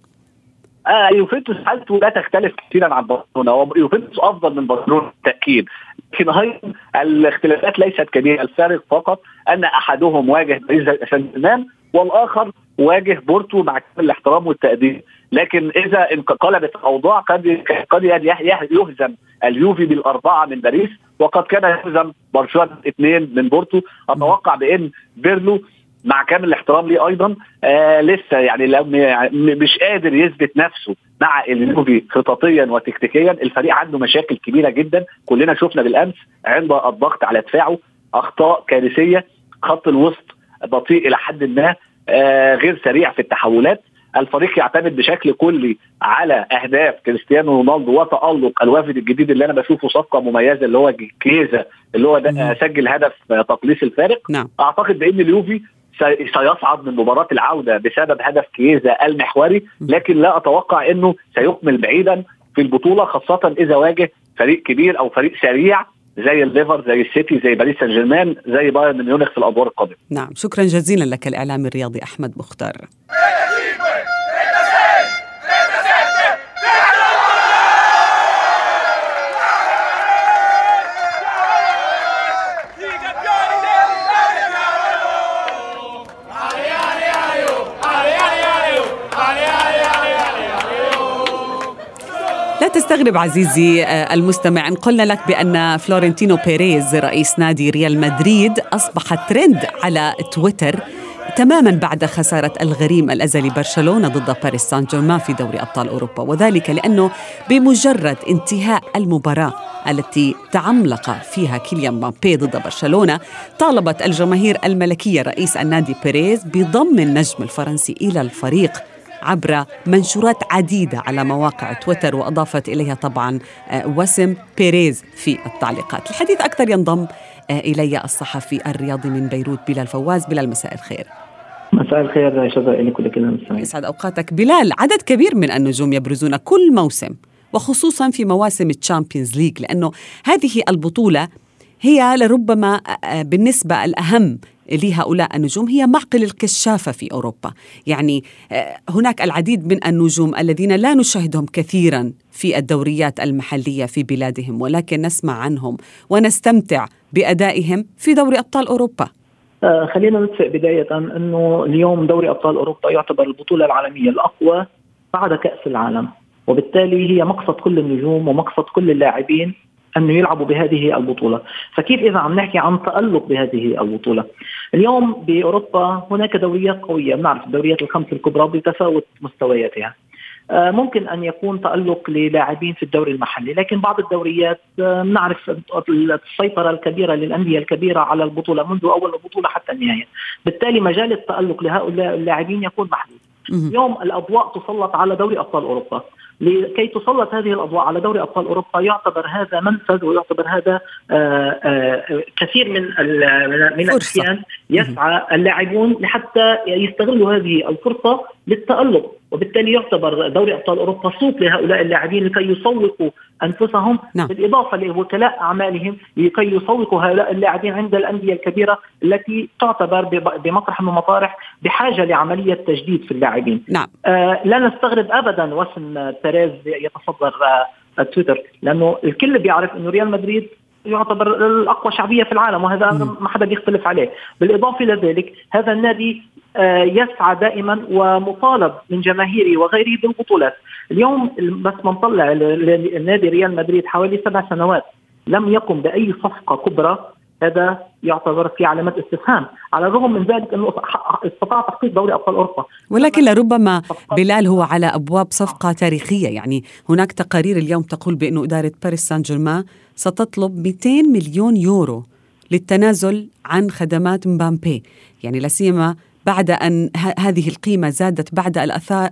آه 0.87 1.09
يوفنتوس 1.15 1.55
حالته 1.65 1.97
لا 1.99 2.09
تختلف 2.09 2.53
كثيرا 2.69 2.93
عن 2.93 3.07
برشلونة. 3.07 3.71
يوفنتوس 3.77 4.19
أفضل 4.19 4.55
من 4.55 4.67
برشلونة 4.67 5.11
بالتأكيد. 5.25 5.65
لكن 6.13 6.29
أيضا 6.29 6.59
الاختلافات 6.95 7.79
ليست 7.79 8.01
كبيرة 8.01 8.41
الفارق 8.41 8.83
فقط 8.89 9.21
أن 9.49 9.63
أحدهم 9.63 10.29
واجه 10.29 10.61
باريس 10.69 10.99
سان 11.11 11.27
جيرمان 11.33 11.65
والآخر 11.93 12.51
واجه 12.77 13.21
بورتو 13.27 13.63
مع 13.63 13.79
كامل 13.79 14.05
الاحترام 14.05 14.47
والتقدير. 14.47 15.01
لكن 15.31 15.71
إذا 15.75 16.07
انقلبت 16.13 16.75
الأوضاع 16.75 17.19
قد 17.19 17.63
قد 17.89 18.03
يه- 18.03 18.13
يه- 18.15 18.67
يهزم 18.71 19.15
اليوفي 19.43 19.85
بالأربعة 19.85 20.45
من 20.45 20.61
باريس 20.61 20.89
وقد 21.19 21.43
كان 21.43 21.63
يهزم 21.63 22.11
برشلونة 22.33 22.71
اثنين 22.87 23.31
من 23.35 23.49
بورتو. 23.49 23.81
أتوقع 24.09 24.55
بأن 24.55 24.91
بيرلو 25.17 25.61
مع 26.05 26.23
كامل 26.23 26.43
الاحترام 26.47 26.87
ليه 26.87 27.07
أيضا 27.07 27.35
آه 27.63 28.01
لسه 28.01 28.37
يعني 28.37 28.67
م- 28.67 29.57
مش 29.63 29.77
قادر 29.77 30.13
يثبت 30.13 30.57
نفسه 30.57 30.95
مع 31.21 31.43
اليوفي 31.43 32.03
خططيا 32.09 32.65
وتكتيكيا 32.65 33.31
الفريق 33.31 33.75
عنده 33.75 33.97
مشاكل 33.97 34.37
كبيرة 34.37 34.69
جدا. 34.69 35.05
كلنا 35.25 35.53
شفنا 35.55 35.81
بالأمس 35.81 36.13
عند 36.45 36.71
الضغط 36.71 37.23
على 37.23 37.41
دفاعه 37.41 37.77
أخطاء 38.13 38.63
كارثية 38.67 39.25
خط 39.63 39.87
الوسط 39.87 40.25
بطيء 40.65 41.07
إلى 41.07 41.17
حد 41.17 41.43
ما 41.43 41.75
آه 42.09 42.55
غير 42.55 42.81
سريع 42.83 43.11
في 43.11 43.19
التحولات. 43.19 43.81
الفريق 44.17 44.59
يعتمد 44.59 44.95
بشكل 44.95 45.31
كلي 45.33 45.77
على 46.01 46.45
أهداف 46.63 46.95
كريستيانو 47.05 47.51
رونالدو 47.61 48.01
وتألق 48.01 48.63
الوافد 48.63 48.97
الجديد 48.97 49.31
اللي 49.31 49.45
أنا 49.45 49.53
بشوفه 49.53 49.87
صفقة 49.87 50.19
مميزة 50.21 50.65
اللي 50.65 50.77
هو 50.77 50.93
كيزا 51.19 51.65
اللي 51.95 52.07
هو 52.07 52.19
ده. 52.19 52.53
سجل 52.61 52.87
هدف 52.87 53.13
تقليص 53.29 53.83
الفارق. 53.83 54.31
نعم. 54.31 54.47
أعتقد 54.59 54.99
بإن 54.99 55.19
اليوفي 55.19 55.61
سيصعد 55.99 56.85
من 56.85 56.95
مباراة 56.95 57.27
العودة 57.31 57.77
بسبب 57.77 58.17
هدف 58.21 58.45
كيزا 58.53 58.97
المحوري 59.05 59.65
لكن 59.81 60.21
لا 60.21 60.37
أتوقع 60.37 60.89
إنه 60.89 61.15
سيكمل 61.35 61.77
بعيدا 61.77 62.23
في 62.55 62.61
البطولة 62.61 63.05
خاصة 63.05 63.55
إذا 63.59 63.75
واجه 63.75 64.11
فريق 64.37 64.63
كبير 64.63 64.99
أو 64.99 65.09
فريق 65.09 65.33
سريع 65.41 65.85
زي 66.17 66.43
الليفر 66.43 66.83
زي 66.87 67.01
السيتي 67.01 67.39
زي 67.43 67.55
باريس 67.55 67.75
سان 67.79 67.89
جيرمان 67.89 68.35
زي 68.47 68.71
بايرن 68.71 69.05
ميونخ 69.05 69.31
في 69.31 69.37
الأدوار 69.37 69.67
القادمة. 69.67 69.95
نعم 70.09 70.29
شكرا 70.35 70.63
جزيلا 70.63 71.03
لك 71.03 71.27
الإعلامي 71.27 71.67
الرياضي 71.67 72.03
أحمد 72.03 72.33
مختار. 72.37 72.73
تستغرب 92.73 93.17
عزيزي 93.17 93.83
آه، 93.83 94.13
المستمع. 94.13 94.67
إن 94.67 94.75
قلنا 94.75 95.03
لك 95.03 95.19
بأن 95.27 95.77
فلورنتينو 95.77 96.37
بيريز 96.45 96.95
رئيس 96.95 97.39
نادي 97.39 97.69
ريال 97.69 97.99
مدريد 97.99 98.59
أصبح 98.73 99.27
ترند 99.29 99.65
على 99.83 100.13
تويتر 100.31 100.79
تماما 101.35 101.71
بعد 101.71 102.05
خسارة 102.05 102.53
الغريم 102.61 103.11
الأزلي 103.11 103.49
برشلونة 103.49 104.07
ضد 104.07 104.35
باريس 104.43 104.61
سان 104.61 104.83
جيرمان 104.83 105.19
في 105.19 105.33
دوري 105.33 105.59
أبطال 105.59 105.89
أوروبا. 105.89 106.23
وذلك 106.23 106.69
لأنه 106.69 107.11
بمجرد 107.49 108.17
انتهاء 108.29 108.83
المباراة 108.95 109.53
التي 109.87 110.35
تعملق 110.51 111.21
فيها 111.31 111.57
كيليان 111.57 111.93
مبابي 111.93 112.35
ضد 112.35 112.63
برشلونة 112.63 113.19
طالبت 113.59 114.01
الجماهير 114.01 114.57
الملكية 114.65 115.21
رئيس 115.21 115.57
النادي 115.57 115.95
بيريز 116.03 116.43
بضم 116.43 116.99
النجم 116.99 117.43
الفرنسي 117.43 117.95
إلى 118.01 118.21
الفريق. 118.21 118.71
عبر 119.21 119.63
منشورات 119.85 120.37
عديدة 120.51 121.03
على 121.07 121.23
مواقع 121.23 121.73
تويتر 121.73 122.15
وأضافت 122.15 122.69
إليها 122.69 122.93
طبعا 122.93 123.39
آه، 123.69 123.87
وسم 123.97 124.35
بيريز 124.57 125.03
في 125.15 125.37
التعليقات. 125.45 126.09
الحديث 126.09 126.41
أكثر 126.41 126.69
ينضم 126.69 127.07
إلي 127.51 128.03
الصحفي 128.03 128.69
الرياضي 128.69 129.09
من 129.09 129.27
بيروت 129.27 129.59
بلال 129.67 129.87
فواز. 129.87 130.25
بلال 130.25 130.49
مساء 130.49 130.73
الخير. 130.73 131.07
مساء 131.73 132.01
الخير 132.01 132.49
شذا 132.49 132.71
لك 132.71 132.99
ولكل 132.99 133.23
المستمعين 133.23 133.61
يسعد 133.61 133.85
أوقاتك. 133.85 134.33
بلال 134.33 134.71
عدد 134.79 135.01
كبير 135.01 135.35
من 135.35 135.51
النجوم 135.51 135.93
يبرزون 135.93 136.35
كل 136.35 136.73
موسم 136.75 137.09
وخصوصا 137.53 138.09
في 138.09 138.25
مواسم 138.25 138.69
ال 138.69 138.76
Champions 138.76 139.37
League 139.37 139.61
لأنه 139.61 139.91
هذه 140.25 140.61
البطولة 140.69 141.27
هي 141.81 142.15
لربما 142.17 142.81
بالنسبة 143.21 143.85
الأهم 143.85 144.39
لهؤلاء 144.71 145.35
النجوم 145.35 145.69
هي 145.69 145.87
معقل 145.87 146.23
الكشافة 146.23 146.91
في 146.91 147.11
أوروبا. 147.11 147.51
يعني 147.87 148.23
هناك 148.89 149.21
العديد 149.21 149.73
من 149.73 149.87
النجوم 149.87 150.35
الذين 150.35 150.75
لا 150.75 150.93
نشاهدهم 150.93 151.45
كثيرا 151.53 152.13
في 152.31 152.57
الدوريات 152.57 153.19
المحلية 153.19 153.85
في 153.85 154.03
بلادهم 154.03 154.61
ولكن 154.61 155.01
نسمع 155.01 155.33
عنهم 155.33 155.77
ونستمتع 156.09 156.85
بأدائهم 157.13 157.85
في 157.97 158.13
دوري 158.13 158.39
أبطال 158.39 158.67
أوروبا. 158.67 159.07
آه 159.63 159.89
خلينا 159.93 160.19
نتفق 160.19 160.47
بداية 160.47 160.87
أنه 160.91 161.63
اليوم 161.63 162.07
دوري 162.07 162.29
أبطال 162.29 162.55
أوروبا 162.55 162.91
يعتبر 162.91 163.23
البطولة 163.23 163.65
العالمية 163.65 164.09
الأقوى 164.09 164.65
بعد 165.13 165.33
كأس 165.33 165.59
العالم 165.67 166.09
وبالتالي 166.47 167.09
هي 167.09 167.25
مقصد 167.25 167.53
كل 167.53 167.79
النجوم 167.79 168.27
ومقصد 168.27 168.63
كل 168.63 168.91
اللاعبين 168.91 169.53
انه 169.97 170.13
يلعبوا 170.13 170.45
بهذه 170.45 170.97
البطولة، 170.97 171.41
فكيف 171.73 171.99
إذا 172.01 172.19
عم 172.19 172.35
نحكي 172.35 172.57
عن 172.57 172.83
تألق 172.83 173.25
بهذه 173.25 173.81
البطولة؟ 173.81 174.25
اليوم 174.73 175.13
بأوروبا 175.13 176.07
هناك 176.11 176.37
دوريات 176.37 176.81
قوية، 176.81 177.15
بنعرف 177.15 177.45
الدوريات 177.45 177.81
الخمس 177.81 178.05
الكبرى 178.13 178.47
بتفاوت 178.47 179.05
مستوياتها. 179.21 179.95
آه، 180.51 180.71
ممكن 180.71 181.07
أن 181.07 181.23
يكون 181.23 181.61
تألق 181.61 182.09
للاعبين 182.09 182.73
في 182.73 182.83
الدوري 182.83 183.11
المحلي، 183.11 183.53
لكن 183.53 183.79
بعض 183.79 183.99
الدوريات 183.99 184.61
آه، 184.79 185.03
نعرف 185.03 185.51
السيطرة 185.89 186.69
الكبيرة 186.69 187.13
للأندية 187.15 187.59
الكبيرة 187.59 187.99
على 187.99 188.23
البطولة 188.23 188.63
منذ 188.63 188.85
أول 188.85 189.13
البطوله 189.13 189.49
حتى 189.49 189.71
النهاية، 189.71 190.07
بالتالي 190.45 190.79
مجال 190.79 191.11
التألق 191.11 191.63
لهؤلاء 191.63 192.15
اللاعبين 192.15 192.63
يكون 192.63 192.89
محدود. 192.91 193.17
اليوم 193.49 193.97
الأضواء 194.01 194.47
تسلط 194.47 194.95
على 194.95 195.15
دوري 195.15 195.39
أبطال 195.39 195.63
أوروبا، 195.63 196.03
لكي 196.41 196.87
تسلط 196.87 197.33
هذه 197.33 197.53
الأضواء 197.53 197.85
على 197.85 197.99
دوري 197.99 198.21
أبطال 198.21 198.45
أوروبا 198.45 198.81
يعتبر 198.81 199.27
هذا 199.27 199.59
منفذ 199.59 200.05
ويعتبر 200.05 200.47
هذا 200.47 200.79
آآ 201.11 201.59
آآ 201.63 202.21
كثير 202.37 202.69
من 202.69 202.81
من 203.77 203.89
الاحيان 203.89 204.41
يسعى 204.69 205.21
اللاعبون 205.31 205.97
لحتى 205.99 206.57
يستغلوا 206.67 207.35
هذه 207.35 207.69
الفرصة 207.69 208.25
للتألق 208.47 209.15
وبالتالي 209.31 209.71
يعتبر 209.71 210.27
دوري 210.27 210.53
أبطال 210.53 210.79
أوروبا 210.79 211.11
سوق 211.19 211.37
لهؤلاء 211.37 211.81
اللاعبين 211.81 212.25
لكي 212.25 212.39
يسوقوا 212.39 213.09
أنفسهم 213.43 213.99
نعم. 214.15 214.27
بالإضافة 214.27 214.77
لوكلاء 214.77 215.39
أعمالهم 215.41 215.97
لكي 216.17 216.55
يسوقوا 216.55 217.01
هؤلاء 217.01 217.31
اللاعبين 217.31 217.73
عند 217.73 217.95
الأندية 217.95 218.33
الكبيرة 218.33 218.79
التي 219.03 219.49
تعتبر 219.61 220.01
بمطرح 220.43 220.81
من 220.81 220.89
المطارح 220.89 221.37
بحاجة 221.61 222.05
لعملية 222.05 222.53
تجديد 222.53 223.03
في 223.03 223.11
اللاعبين. 223.11 223.63
نعم. 223.69 223.87
آه 224.05 224.41
لا 224.45 224.59
نستغرب 224.59 225.07
ابدا 225.11 225.53
وسم 225.55 226.11
بيريز 226.31 226.51
يتصدر 226.65 227.33
آه 227.99 228.03
تويتر. 228.03 228.41
لأنه 228.61 228.97
الكل 229.03 229.39
بيعرف 229.39 229.75
إنه 229.75 229.89
ريال 229.89 230.11
مدريد 230.11 230.49
يعتبر 230.85 231.47
الأقوى 231.47 231.91
شعبية 231.91 232.23
في 232.23 232.31
العالم 232.31 232.63
وهذا 232.63 233.15
ما 233.19 233.29
حدا 233.29 233.45
بيختلف 233.45 233.87
عليه، 233.87 234.09
بالإضافة 234.41 234.85
إلى 234.85 234.93
ذلك 234.93 235.33
هذا 235.51 235.71
النادي 235.71 236.21
يسعى 236.99 237.35
دائما 237.35 237.85
ومطالب 237.91 238.73
من 238.89 239.01
جماهيره 239.01 239.59
وغيره 239.59 239.97
بالبطولات، 240.01 240.55
اليوم 240.91 241.35
بس 241.39 241.73
نطلع 241.85 242.31
النادي 242.31 243.29
ريال 243.29 243.55
مدريد 243.55 243.85
حوالي 243.85 244.21
سبع 244.25 244.49
سنوات 244.49 244.83
لم 245.27 245.53
يقم 245.53 245.81
بأي 245.81 246.13
صفقة 246.23 246.55
كبرى 246.55 247.11
هذا 247.43 247.79
يعتبر 248.03 248.47
في 248.57 248.65
علامات 248.65 248.93
استفهام 248.97 249.45
على 249.73 249.87
الرغم 249.87 250.13
من 250.13 250.21
ذلك 250.21 250.53
أنه 250.53 250.73
استطاع 251.23 251.61
تحقيق 251.61 251.93
دوري 251.93 252.13
أبطال 252.13 252.35
أوروبا. 252.35 252.65
ولكن 252.89 253.25
لربما 253.25 253.81
بلال 254.17 254.47
هو 254.47 254.61
على 254.61 254.85
أبواب 254.85 255.27
صفقة 255.29 255.71
تاريخية 255.71 256.27
يعني 256.27 256.63
هناك 256.89 257.11
تقارير 257.11 257.57
اليوم 257.57 257.81
تقول 257.81 258.15
بانه 258.15 258.43
إدارة 258.43 258.71
باريس 258.83 259.07
سان 259.07 259.21
جيرمان 259.21 259.63
ستطلب 259.95 260.57
200 260.57 260.89
مليون 260.89 261.57
يورو 261.57 262.03
للتنازل 262.51 263.27
عن 263.45 263.69
خدمات 263.71 264.27
مبامبي 264.27 264.83
يعني 265.23 265.39
لا 265.39 265.47
سيما 265.47 265.95
بعد 266.25 266.51
أن 266.51 266.89
هذه 267.19 267.47
القيمة 267.47 267.89
زادت 267.89 268.35
بعد 268.35 268.57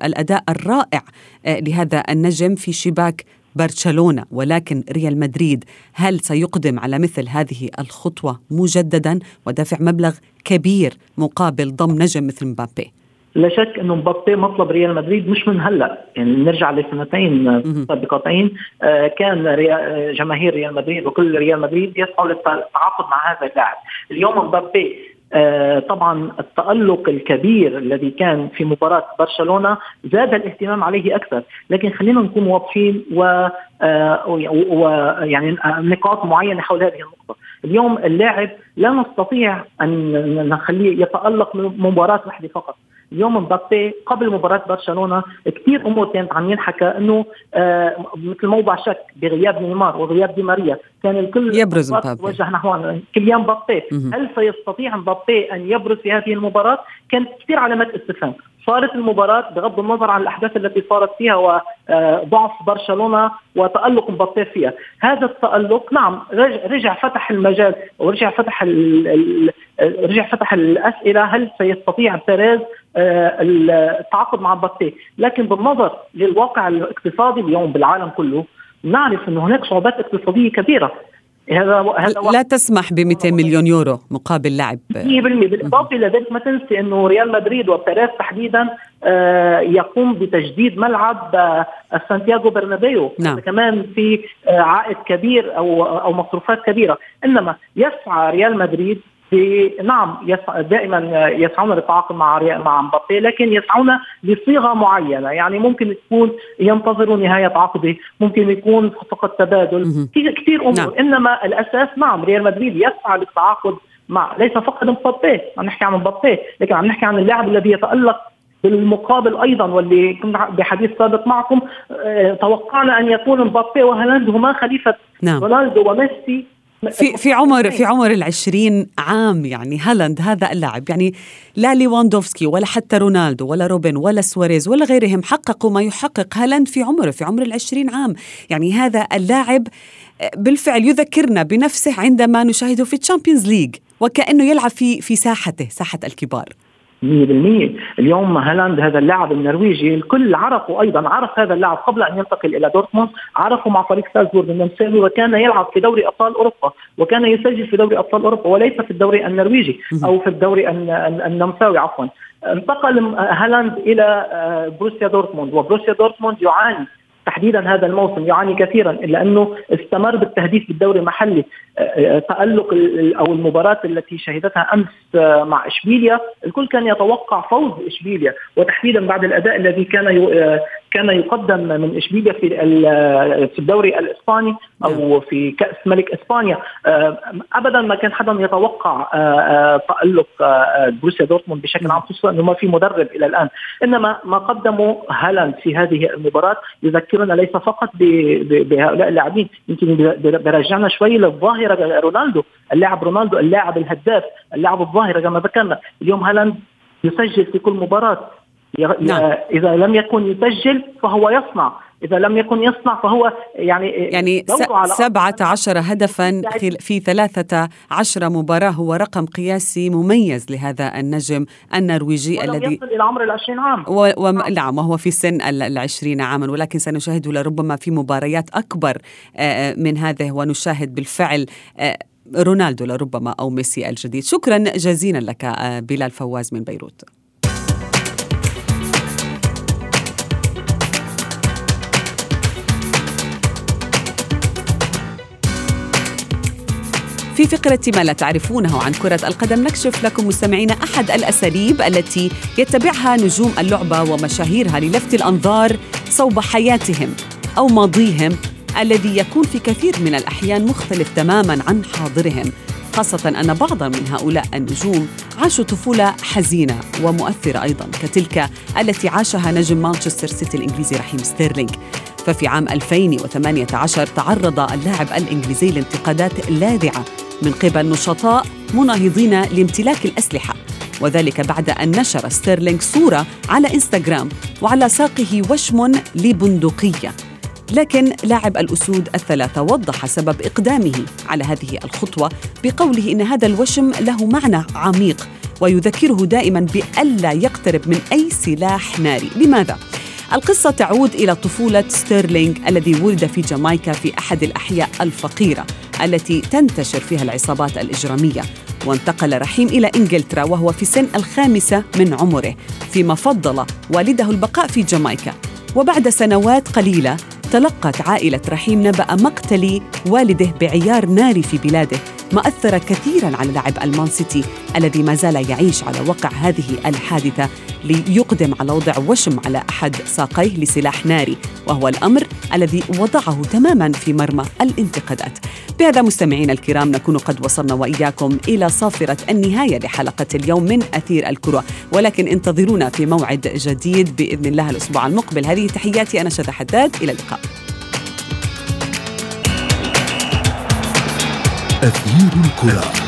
الأداء 0.04 0.44
الرائع 0.50 1.04
لهذا 1.46 2.04
النجم 2.10 2.56
في 2.56 2.72
شباك 2.72 3.26
برشلونة 3.58 4.24
ولكن 4.32 4.84
ريال 4.92 5.20
مدريد 5.20 5.64
هل 5.94 6.20
سيقدم 6.20 6.80
على 6.80 7.00
مثل 7.00 7.30
هذه 7.30 7.70
الخطوة 7.80 8.40
مجددا؟ 8.52 9.20
ودافع 9.48 9.78
مبلغ 9.80 10.14
كبير 10.46 10.94
مقابل 11.18 11.76
ضم 11.76 11.92
نجم 11.92 12.28
مثل 12.28 12.48
مبابي؟ 12.48 12.92
لا 13.36 13.50
شك 13.50 13.80
إنه 13.80 13.96
مبابي 13.96 14.36
مطلب 14.36 14.72
ريال 14.72 14.96
مدريد 14.96 15.30
مش 15.30 15.48
من 15.48 15.62
هلأ. 15.62 16.06
يعني 16.16 16.36
نرجع 16.36 16.72
لسنتين 16.72 17.62
سابقتين 17.88 18.54
آه 18.82 19.08
كان 19.08 19.44
جماهير 20.14 20.54
ريال 20.54 20.74
مدريد 20.74 21.06
وكل 21.06 21.38
ريال 21.38 21.62
مدريد 21.62 21.94
يسعوا 21.98 22.28
للتعاقد 22.28 23.06
مع 23.12 23.32
هذا 23.32 23.52
اللاعب. 23.52 23.78
اليوم 24.12 24.38
مبابي 24.38 24.96
آه 24.96 25.17
طبعا 25.90 26.32
التألق 26.40 27.10
الكبير 27.10 27.78
الذي 27.78 28.12
كان 28.12 28.48
في 28.48 28.66
مباراة 28.66 29.06
برشلونة 29.20 29.78
زاد 30.04 30.34
الاهتمام 30.34 30.84
عليه 30.84 31.16
أكثر. 31.16 31.44
لكن 31.70 31.90
خلينا 31.90 32.22
نكون 32.22 32.48
واضحين 32.48 33.06
و 33.16 33.48
ويعني 34.68 35.58
نقاط 35.66 36.26
معينة 36.26 36.62
حول 36.62 36.84
هذه 36.84 36.94
النقطة. 36.94 37.36
اليوم 37.66 37.98
اللاعب 37.98 38.50
لا 38.78 38.90
نستطيع 38.90 39.64
أن 39.82 40.50
نخليه 40.50 41.02
يتألق 41.02 41.56
من 41.56 41.64
مباراة 41.78 42.22
واحدة 42.26 42.48
فقط. 42.48 42.76
اليوم 43.12 43.38
مبابي 43.38 43.94
قبل 44.06 44.32
مباراة 44.32 44.62
برشلونة 44.70 45.24
كثير 45.46 45.88
أمور 45.88 46.08
كانت 46.08 46.34
عم 46.34 46.52
ينحكى 46.52 46.86
إنه 46.86 47.26
آه 47.54 47.96
مثل 48.16 48.48
موضع 48.48 48.76
شك 48.76 48.98
بغياب 49.16 49.62
نيمار 49.62 49.98
وغياب 49.98 50.36
دي 50.36 50.44
ماريا. 50.44 50.78
كان 51.04 51.18
الكل 51.18 51.56
يبرز 51.56 51.94
مبابي. 51.94 52.22
توجه 52.22 52.50
نحو 52.50 52.94
كيليان 53.14 53.40
مبابي. 53.40 53.84
هل 54.14 54.30
سيستطيع 54.36 54.96
مبابي 54.96 55.54
أن 55.54 55.72
يبرز 55.72 55.98
في 55.98 56.12
هذه 56.12 56.34
المباراة؟ 56.34 56.80
كانت 57.12 57.30
كثير 57.44 57.60
علامات 57.60 57.96
استفهام. 57.96 58.34
صارت 58.66 58.96
المباراة 58.96 59.54
بغض 59.54 59.80
النظر 59.80 60.12
عن 60.12 60.22
الأحداث 60.22 60.58
التي 60.58 60.84
صارت 60.90 61.10
فيها 61.18 61.36
وضعف 61.36 62.52
برشلونة 62.68 63.32
وتألق 63.56 64.10
مبابي 64.10 64.46
فيها. 64.46 64.74
هذا 65.02 65.26
التألق 65.26 65.94
نعم 65.94 66.22
رجع 66.66 66.94
فتح 66.94 67.32
المجال 67.32 67.76
ورجع 68.00 68.30
فتح 68.30 68.64
رجع 69.82 70.28
فتح 70.28 70.54
الأسئلة. 70.54 71.24
هل 71.24 71.52
سيستطيع 71.58 72.20
بيريز 72.28 72.60
التعاقد 72.98 74.42
مع 74.42 74.56
مبابي 74.56 74.96
لكن 75.18 75.44
بالنظر 75.44 75.92
للواقع 76.14 76.68
الاقتصادي 76.68 77.42
اليوم 77.42 77.72
بالعالم 77.72 78.10
كله 78.10 78.46
نعرف 78.84 79.30
أن 79.30 79.38
هناك 79.38 79.66
صعوبات 79.66 79.94
اقتصادية 79.94 80.52
كبيرة. 80.52 80.92
هذا 81.52 81.94
هذا 81.98 82.22
لا 82.34 82.42
تسمح 82.42 82.94
ب 82.94 83.00
200 83.00 83.32
مليون 83.32 83.68
يورو 83.68 84.00
مقابل 84.12 84.58
لاعب. 84.58 84.80
100% 84.94 84.98
بالإضافة 84.98 85.96
إلى 85.96 86.08
ذلك 86.08 86.32
ما 86.32 86.40
تنسي 86.40 86.80
إنه 86.80 87.08
ريال 87.08 87.32
مدريد 87.32 87.70
وبيريز 87.70 88.10
تحديدا 88.20 88.70
آه 89.04 89.60
يقوم 89.60 90.14
بتجديد 90.14 90.78
ملعب 90.78 91.36
آه 91.36 91.66
سانتياغو 92.10 92.50
برنابيو. 92.50 93.12
نعم. 93.20 93.40
كمان 93.40 93.86
في 93.96 94.20
آه 94.48 94.60
عائد 94.60 94.98
كبير 95.06 95.58
أو 95.58 95.86
أو 95.86 96.14
مصروفات 96.14 96.62
كبيرة. 96.66 96.98
إنما 97.26 97.56
يسعى 97.76 98.32
ريال 98.32 98.58
مدريد 98.58 99.02
نعم 99.84 100.18
يسع... 100.26 100.62
دائما 100.62 101.28
يسعون 101.30 101.72
للتعاقد 101.74 102.16
مع 102.16 102.40
مع 102.40 102.82
مبابي 102.82 103.20
لكن 103.20 103.54
يسعون 103.54 104.00
لصيغة 104.24 104.74
معينة. 104.74 105.30
يعني 105.32 105.60
ممكن 105.60 105.96
تكون 106.06 106.32
ينتظروا 106.60 107.18
نهاية 107.18 107.52
عقده 107.56 107.96
ممكن 108.20 108.50
يكون 108.50 108.90
فقط 109.12 109.32
تبادل 109.32 110.08
كثير 110.16 110.62
أمور. 110.62 110.74
نعم. 110.74 110.92
إنما 111.00 111.46
الأساس 111.46 111.90
نعم 111.98 112.24
ريال 112.24 112.44
مدريد 112.44 112.76
يسعى 112.76 113.18
للتعاقد 113.18 113.76
مع 114.10 114.36
ليس 114.40 114.52
فقط 114.52 114.84
مبابي 114.84 115.42
عم 115.58 115.66
نحكي 115.66 115.86
عن 115.86 115.94
مبابي 115.94 116.38
لكن 116.62 116.74
عم 116.76 116.86
نحكي 116.86 117.06
عن 117.06 117.18
اللاعب 117.18 117.48
الذي 117.48 117.72
يتألق 117.72 118.18
بالمقابل 118.64 119.38
أيضا 119.38 119.66
واللي 119.66 120.14
كنا 120.14 120.50
بحديث 120.50 120.92
سابق 120.98 121.28
معكم 121.28 121.62
آه 121.92 122.34
توقعنا 122.34 123.00
أن 123.00 123.12
يكون 123.12 123.42
مبابي 123.42 123.84
وهالاند 123.84 124.30
هما 124.30 124.54
خليفة 124.54 124.96
نعم. 125.22 125.44
رونالدو 125.44 125.92
وميسي. 125.92 126.46
في 126.92 127.18
في 127.18 127.34
عمر 127.34 127.72
في 127.72 127.86
عمر 127.86 128.12
العشرين 128.12 128.88
عام 128.98 129.46
يعني 129.46 129.80
هالاند 129.80 130.22
هذا 130.22 130.52
اللاعب. 130.52 130.90
يعني 130.90 131.14
لا 131.56 131.76
ليواندوفسكي 131.76 132.46
ولا 132.46 132.66
حتى 132.66 132.98
رونالدو 132.98 133.48
ولا 133.48 133.68
روبن 133.68 133.96
ولا 133.96 134.22
سواريز 134.22 134.68
ولا 134.68 134.86
غيرهم 134.86 135.24
حققوا 135.24 135.72
ما 135.72 135.82
يحقق 135.82 136.38
هالاند 136.38 136.68
في 136.68 136.82
عمره 136.82 137.12
في 137.12 137.24
عمر 137.24 137.42
العشرين 137.42 137.90
عام. 137.90 138.14
يعني 138.50 138.74
هذا 138.74 139.08
اللاعب 139.14 139.68
بالفعل 140.38 140.86
يذكرنا 140.86 141.44
بنفسه 141.44 142.00
عندما 142.00 142.44
نشاهده 142.44 142.86
في 142.86 142.96
ال 142.96 143.01
Champions 143.01 143.48
League 143.48 143.76
وكأنه 144.00 144.44
يلعب 144.44 144.72
في 144.72 145.02
في 145.02 145.16
ساحته 145.16 145.68
ساحة 145.70 146.00
الكبار. 146.04 146.54
100% 147.04 147.06
اليوم 148.00 148.38
هالاند 148.38 148.80
هذا 148.80 149.00
اللاعب 149.00 149.32
النرويجي 149.32 149.96
الكل 149.96 150.36
عرفه 150.36 150.82
أيضا 150.82 151.10
عرف 151.10 151.40
هذا 151.40 151.54
اللاعب 151.54 151.78
قبل 151.78 152.04
أن 152.04 152.18
ينتقل 152.18 152.56
إلى 152.56 152.72
دورتموند 152.74 153.10
عرفه 153.36 153.70
مع 153.70 153.82
فريق 153.84 154.04
سالزبورغ 154.14 154.50
النمساوي 154.50 155.00
وكان 155.00 155.34
يلعب 155.34 155.70
في 155.74 155.80
دوري 155.80 156.08
أبطال 156.08 156.36
أوروبا 156.36 156.72
وكان 156.98 157.26
يسجل 157.26 157.68
في 157.68 157.78
دوري 157.78 157.98
أبطال 157.98 158.24
أوروبا 158.24 158.48
وليس 158.48 158.74
في 158.74 158.92
الدوري 158.92 159.26
النرويجي 159.26 159.80
أو 160.04 160.20
في 160.20 160.28
الدوري 160.28 160.70
النمساوي 160.70 161.78
عفوا. 161.78 162.06
انتقل 162.46 163.00
هالاند 163.16 163.78
إلى 163.78 164.28
آه، 164.32 164.68
بروسيا 164.80 165.08
دورتموند 165.08 165.54
وبروسيا 165.54 165.94
دورتموند 165.94 166.42
يعاني 166.42 166.88
تحديدا 167.28 167.74
هذا 167.74 167.86
الموسم 167.86 168.28
يعاني 168.28 168.56
كثيرا 168.56 168.92
إلا 168.92 169.22
أنه 169.22 169.58
استمر 169.74 170.16
بالتهديف 170.16 170.68
بالدوري 170.68 171.00
المحلي. 171.00 171.44
آه، 171.78 171.82
آه، 171.82 172.20
تألق 172.20 172.74
أو 173.20 173.26
المباراة 173.26 173.80
التي 173.86 174.18
شهدتها 174.18 174.74
أمس 174.74 174.86
آه، 175.16 175.44
مع 175.44 175.68
إشبيليا. 175.68 176.20
الكل 176.46 176.68
كان 176.68 176.88
يتوقع 176.88 177.42
فوز 177.42 177.72
إشبيليا 177.88 178.34
وتحديدا 178.56 179.08
بعد 179.08 179.24
الأداء 179.24 179.56
الذي 179.56 179.84
كان 179.84 180.08
كان 180.92 181.10
يقدم 181.10 181.60
من 181.60 181.98
إشبيليا 181.98 182.34
في 182.34 182.50
في 183.48 183.60
الدوري 183.60 184.00
الإسباني 184.00 184.56
أو 184.86 185.10
نعم. 185.10 185.20
في 185.20 185.52
كأس 185.52 185.76
ملك 185.86 186.12
إسبانيا. 186.12 186.58
ابدا 187.54 187.82
ما 187.82 187.96
كان 187.96 188.14
حدا 188.14 188.38
يتوقع 188.40 189.08
تألق 189.78 190.28
بروسيا 191.02 191.26
دورتموند 191.26 191.62
بشكل 191.62 191.92
عام 191.92 192.02
خصوصا 192.02 192.30
إنه 192.30 192.44
ما 192.44 192.54
في 192.54 192.68
مدرب 192.68 193.08
إلى 193.16 193.26
الآن. 193.26 193.50
إنما 193.84 194.18
ما 194.24 194.38
قدمه 194.38 195.04
هالاند 195.10 195.56
في 195.56 195.76
هذه 195.76 196.10
المباراة 196.10 196.58
يذكرنا 196.84 197.34
ليس 197.34 197.52
فقط 197.52 197.90
بهؤلاء 198.00 199.08
اللاعبين 199.08 199.50
يمكن 199.68 200.16
برجعنا 200.24 200.88
شوي 200.88 201.18
للظاهرة 201.18 202.00
رونالدو 202.00 202.44
اللاعب 202.74 203.04
رونالدو 203.04 203.38
اللاعب 203.38 203.78
الهداف 203.78 204.24
اللاعب 204.54 204.82
الظاهره 204.82 205.20
كما 205.20 205.40
ذكرنا. 205.40 205.80
اليوم 206.02 206.24
هالاند 206.24 206.56
يسجل 207.04 207.46
في 207.46 207.60
كل 207.60 207.72
مباراة 207.72 208.20
نعم. 209.00 209.38
إذا 209.52 209.76
لم 209.76 209.96
يكن 209.96 210.32
يسجل 210.32 210.84
فهو 211.02 211.30
يصنع. 211.30 211.88
إذا 212.04 212.20
لم 212.20 212.38
يكن 212.38 212.64
يصنع 212.64 213.02
فهو 213.04 213.34
يعني 213.56 213.90
يعني 213.90 214.46
سبعة 214.86 215.36
عشر 215.42 215.80
هدفا 215.80 216.42
في 216.80 217.00
ثلاثة 217.00 217.70
عشر 217.92 218.30
مباراة 218.30 218.70
هو 218.70 218.94
رقم 218.94 219.26
قياسي 219.26 219.90
مميز 219.90 220.52
لهذا 220.52 221.00
النجم 221.00 221.46
النرويجي 221.76 222.44
الذي 222.44 222.74
يصل 222.74 222.86
إلى 222.86 223.04
عمر 223.04 223.24
العشرين 223.24 223.60
عام. 223.60 223.84
و... 223.88 224.12
و... 224.18 224.32
نعم. 224.32 224.78
وهو 224.78 224.98
في 224.98 225.12
سن 225.12 225.42
العشرين 225.42 226.22
عاما 226.22 226.52
ولكن 226.52 226.80
سنشاهده 226.80 227.32
لربما 227.32 227.76
في 227.76 227.92
مباريات 227.92 228.50
أكبر 228.54 228.98
من 229.78 229.98
هذه 229.98 230.32
ونشاهد 230.32 230.96
بالفعل 230.96 231.46
رونالدو 232.36 232.86
لربما 232.86 233.36
أو 233.40 233.50
ميسي 233.50 233.90
الجديد. 233.90 234.24
شكرا 234.24 234.58
جزيلا 234.58 235.18
لك 235.18 235.46
بلال 235.90 236.12
فواز 236.12 236.54
من 236.54 236.64
بيروت. 236.64 237.02
في 247.38 247.48
فقرة 247.48 247.80
ما 247.96 248.04
لا 248.04 248.14
تعرفونه 248.14 248.84
عن 248.84 248.92
كرة 248.92 249.28
القدم 249.28 249.64
نكشف 249.64 250.06
لكم 250.06 250.28
مستمعين 250.28 250.72
أحد 250.72 251.12
الأساليب 251.12 251.82
التي 251.82 252.32
يتبعها 252.58 253.18
نجوم 253.18 253.54
اللعبة 253.60 254.02
ومشاهيرها 254.02 254.80
للفت 254.80 255.14
الأنظار 255.14 255.78
صوب 256.10 256.40
حياتهم 256.40 257.14
أو 257.58 257.68
ماضيهم 257.68 258.38
الذي 258.80 259.18
يكون 259.18 259.44
في 259.44 259.60
كثير 259.60 259.94
من 260.00 260.16
الأحيان 260.16 260.66
مختلف 260.66 261.10
تماما 261.16 261.60
عن 261.68 261.86
حاضرهم 261.86 262.52
خاصة 262.96 263.30
أن 263.30 263.54
بعضا 263.54 263.88
من 263.88 264.08
هؤلاء 264.08 264.46
النجوم 264.54 265.08
عاشوا 265.38 265.64
طفولة 265.64 266.16
حزينة 266.22 266.80
ومؤثرة 267.04 267.64
أيضا 267.64 267.88
كتلك 268.02 268.50
التي 268.80 269.08
عاشها 269.10 269.52
نجم 269.52 269.78
مانشستر 269.78 270.28
سيتي 270.28 270.58
الإنجليزي 270.58 270.96
رحيم 270.96 271.24
ستيرلينغ. 271.24 271.72
ففي 272.26 272.48
عام 272.48 272.68
2018 272.68 274.08
تعرض 274.08 274.60
اللاعب 274.60 275.08
الإنجليزي 275.18 275.72
لانتقادات 275.72 276.50
لاذعة 276.50 277.06
من 277.42 277.52
قبل 277.52 277.90
نشطاء 277.90 278.46
مناهضين 278.74 279.42
لامتلاك 279.42 280.06
الأسلحة. 280.06 280.56
وذلك 281.02 281.42
بعد 281.42 281.70
أن 281.70 281.92
نشر 281.92 282.30
ستيرلينغ 282.30 282.80
صورة 282.80 283.26
على 283.50 283.74
إنستغرام 283.74 284.30
وعلى 284.62 284.90
ساقه 284.90 285.42
وشم 285.50 285.92
لبندقية. 286.16 287.14
لكن 287.72 288.14
لاعب 288.24 288.58
الأسود 288.58 289.10
الثلاثة 289.16 289.62
وضح 289.62 290.06
سبب 290.06 290.42
إقدامه 290.42 291.06
على 291.30 291.44
هذه 291.44 291.80
الخطوة 291.84 292.32
بقوله 292.64 293.12
إن 293.12 293.22
هذا 293.22 293.48
الوشم 293.48 293.92
له 293.92 294.26
معنى 294.26 294.64
عميق 294.76 295.28
ويذكره 295.62 296.26
دائما 296.26 296.60
بألا 296.60 297.32
يقترب 297.32 297.88
من 297.88 298.00
أي 298.12 298.30
سلاح 298.30 299.00
ناري. 299.00 299.30
لماذا؟ 299.36 299.78
القصة 300.34 300.72
تعود 300.72 301.14
إلى 301.14 301.36
طفولة 301.36 301.84
ستيرلينغ 301.88 302.56
الذي 302.68 303.02
ولد 303.02 303.26
في 303.26 303.42
جامايكا 303.42 303.92
في 303.92 304.18
أحد 304.20 304.44
الأحياء 304.44 304.90
الفقيرة. 305.02 305.66
التي 306.02 306.42
تنتشر 306.42 307.00
فيها 307.00 307.22
العصابات 307.22 307.78
الإجرامية. 307.78 308.42
وانتقل 308.86 309.42
رحيم 309.42 309.68
إلى 309.68 309.92
إنجلترا 309.96 310.44
وهو 310.44 310.72
في 310.72 310.86
سن 310.86 311.08
الخامسة 311.16 311.84
من 311.98 312.14
عمره 312.14 312.56
فيما 312.92 313.16
فضل 313.16 313.66
والده 313.94 314.30
البقاء 314.30 314.68
في 314.68 314.84
جامايكا. 314.84 315.34
وبعد 315.76 316.10
سنوات 316.10 316.68
قليلة 316.68 317.18
تلقت 317.52 318.02
عائلة 318.02 318.42
رحيم 318.50 318.88
نبأ 318.88 319.16
مقتل 319.16 319.82
والده 320.08 320.54
بعيار 320.62 321.06
ناري 321.06 321.44
في 321.44 321.58
بلاده. 321.58 321.98
ما 322.34 322.48
أثر 322.48 322.78
كثيرا 322.78 323.38
على 323.38 323.52
لاعب 323.52 323.74
ألمان 323.84 324.08
سيتي 324.08 324.44
الذي 324.76 325.04
ما 325.04 325.16
زال 325.16 325.50
يعيش 325.50 325.84
على 325.84 326.00
وقع 326.00 326.30
هذه 326.30 326.64
الحادثة 326.86 327.50
ليقدم 327.84 328.54
على 328.60 328.72
وضع 328.72 328.98
وشم 328.98 329.40
على 329.46 329.64
أحد 329.70 329.96
ساقيه 329.96 330.58
لسلاح 330.58 331.06
ناري 331.06 331.38
وهو 331.68 331.88
الأمر 331.88 332.28
الذي 332.54 332.84
وضعه 333.00 333.42
تماما 333.52 333.92
في 333.92 334.14
مرمى 334.14 334.46
الانتقادات. 334.62 335.40
بهذا 335.80 336.02
مستمعينا 336.02 336.54
الكرام 336.54 336.92
نكون 336.92 337.18
قد 337.18 337.46
وصلنا 337.46 337.74
وإياكم 337.74 338.38
إلى 338.48 338.70
صافرة 338.70 339.18
النهاية 339.30 339.80
لحلقة 339.80 340.28
اليوم 340.36 340.64
من 340.64 340.84
أثير 340.94 341.30
الكرة. 341.30 341.64
ولكن 341.92 342.28
انتظرونا 342.28 342.90
في 342.90 343.06
موعد 343.06 343.52
جديد 343.56 344.16
بإذن 344.16 344.46
الله 344.46 344.70
الأسبوع 344.70 345.08
المقبل. 345.08 345.46
هذه 345.46 345.68
تحياتي 345.68 346.22
أنا 346.22 346.30
شذى 346.30 346.52
حداد. 346.52 346.96
إلى 347.02 347.12
اللقاء. 347.12 347.40
أثير 351.84 352.42
الكرة. 352.46 353.07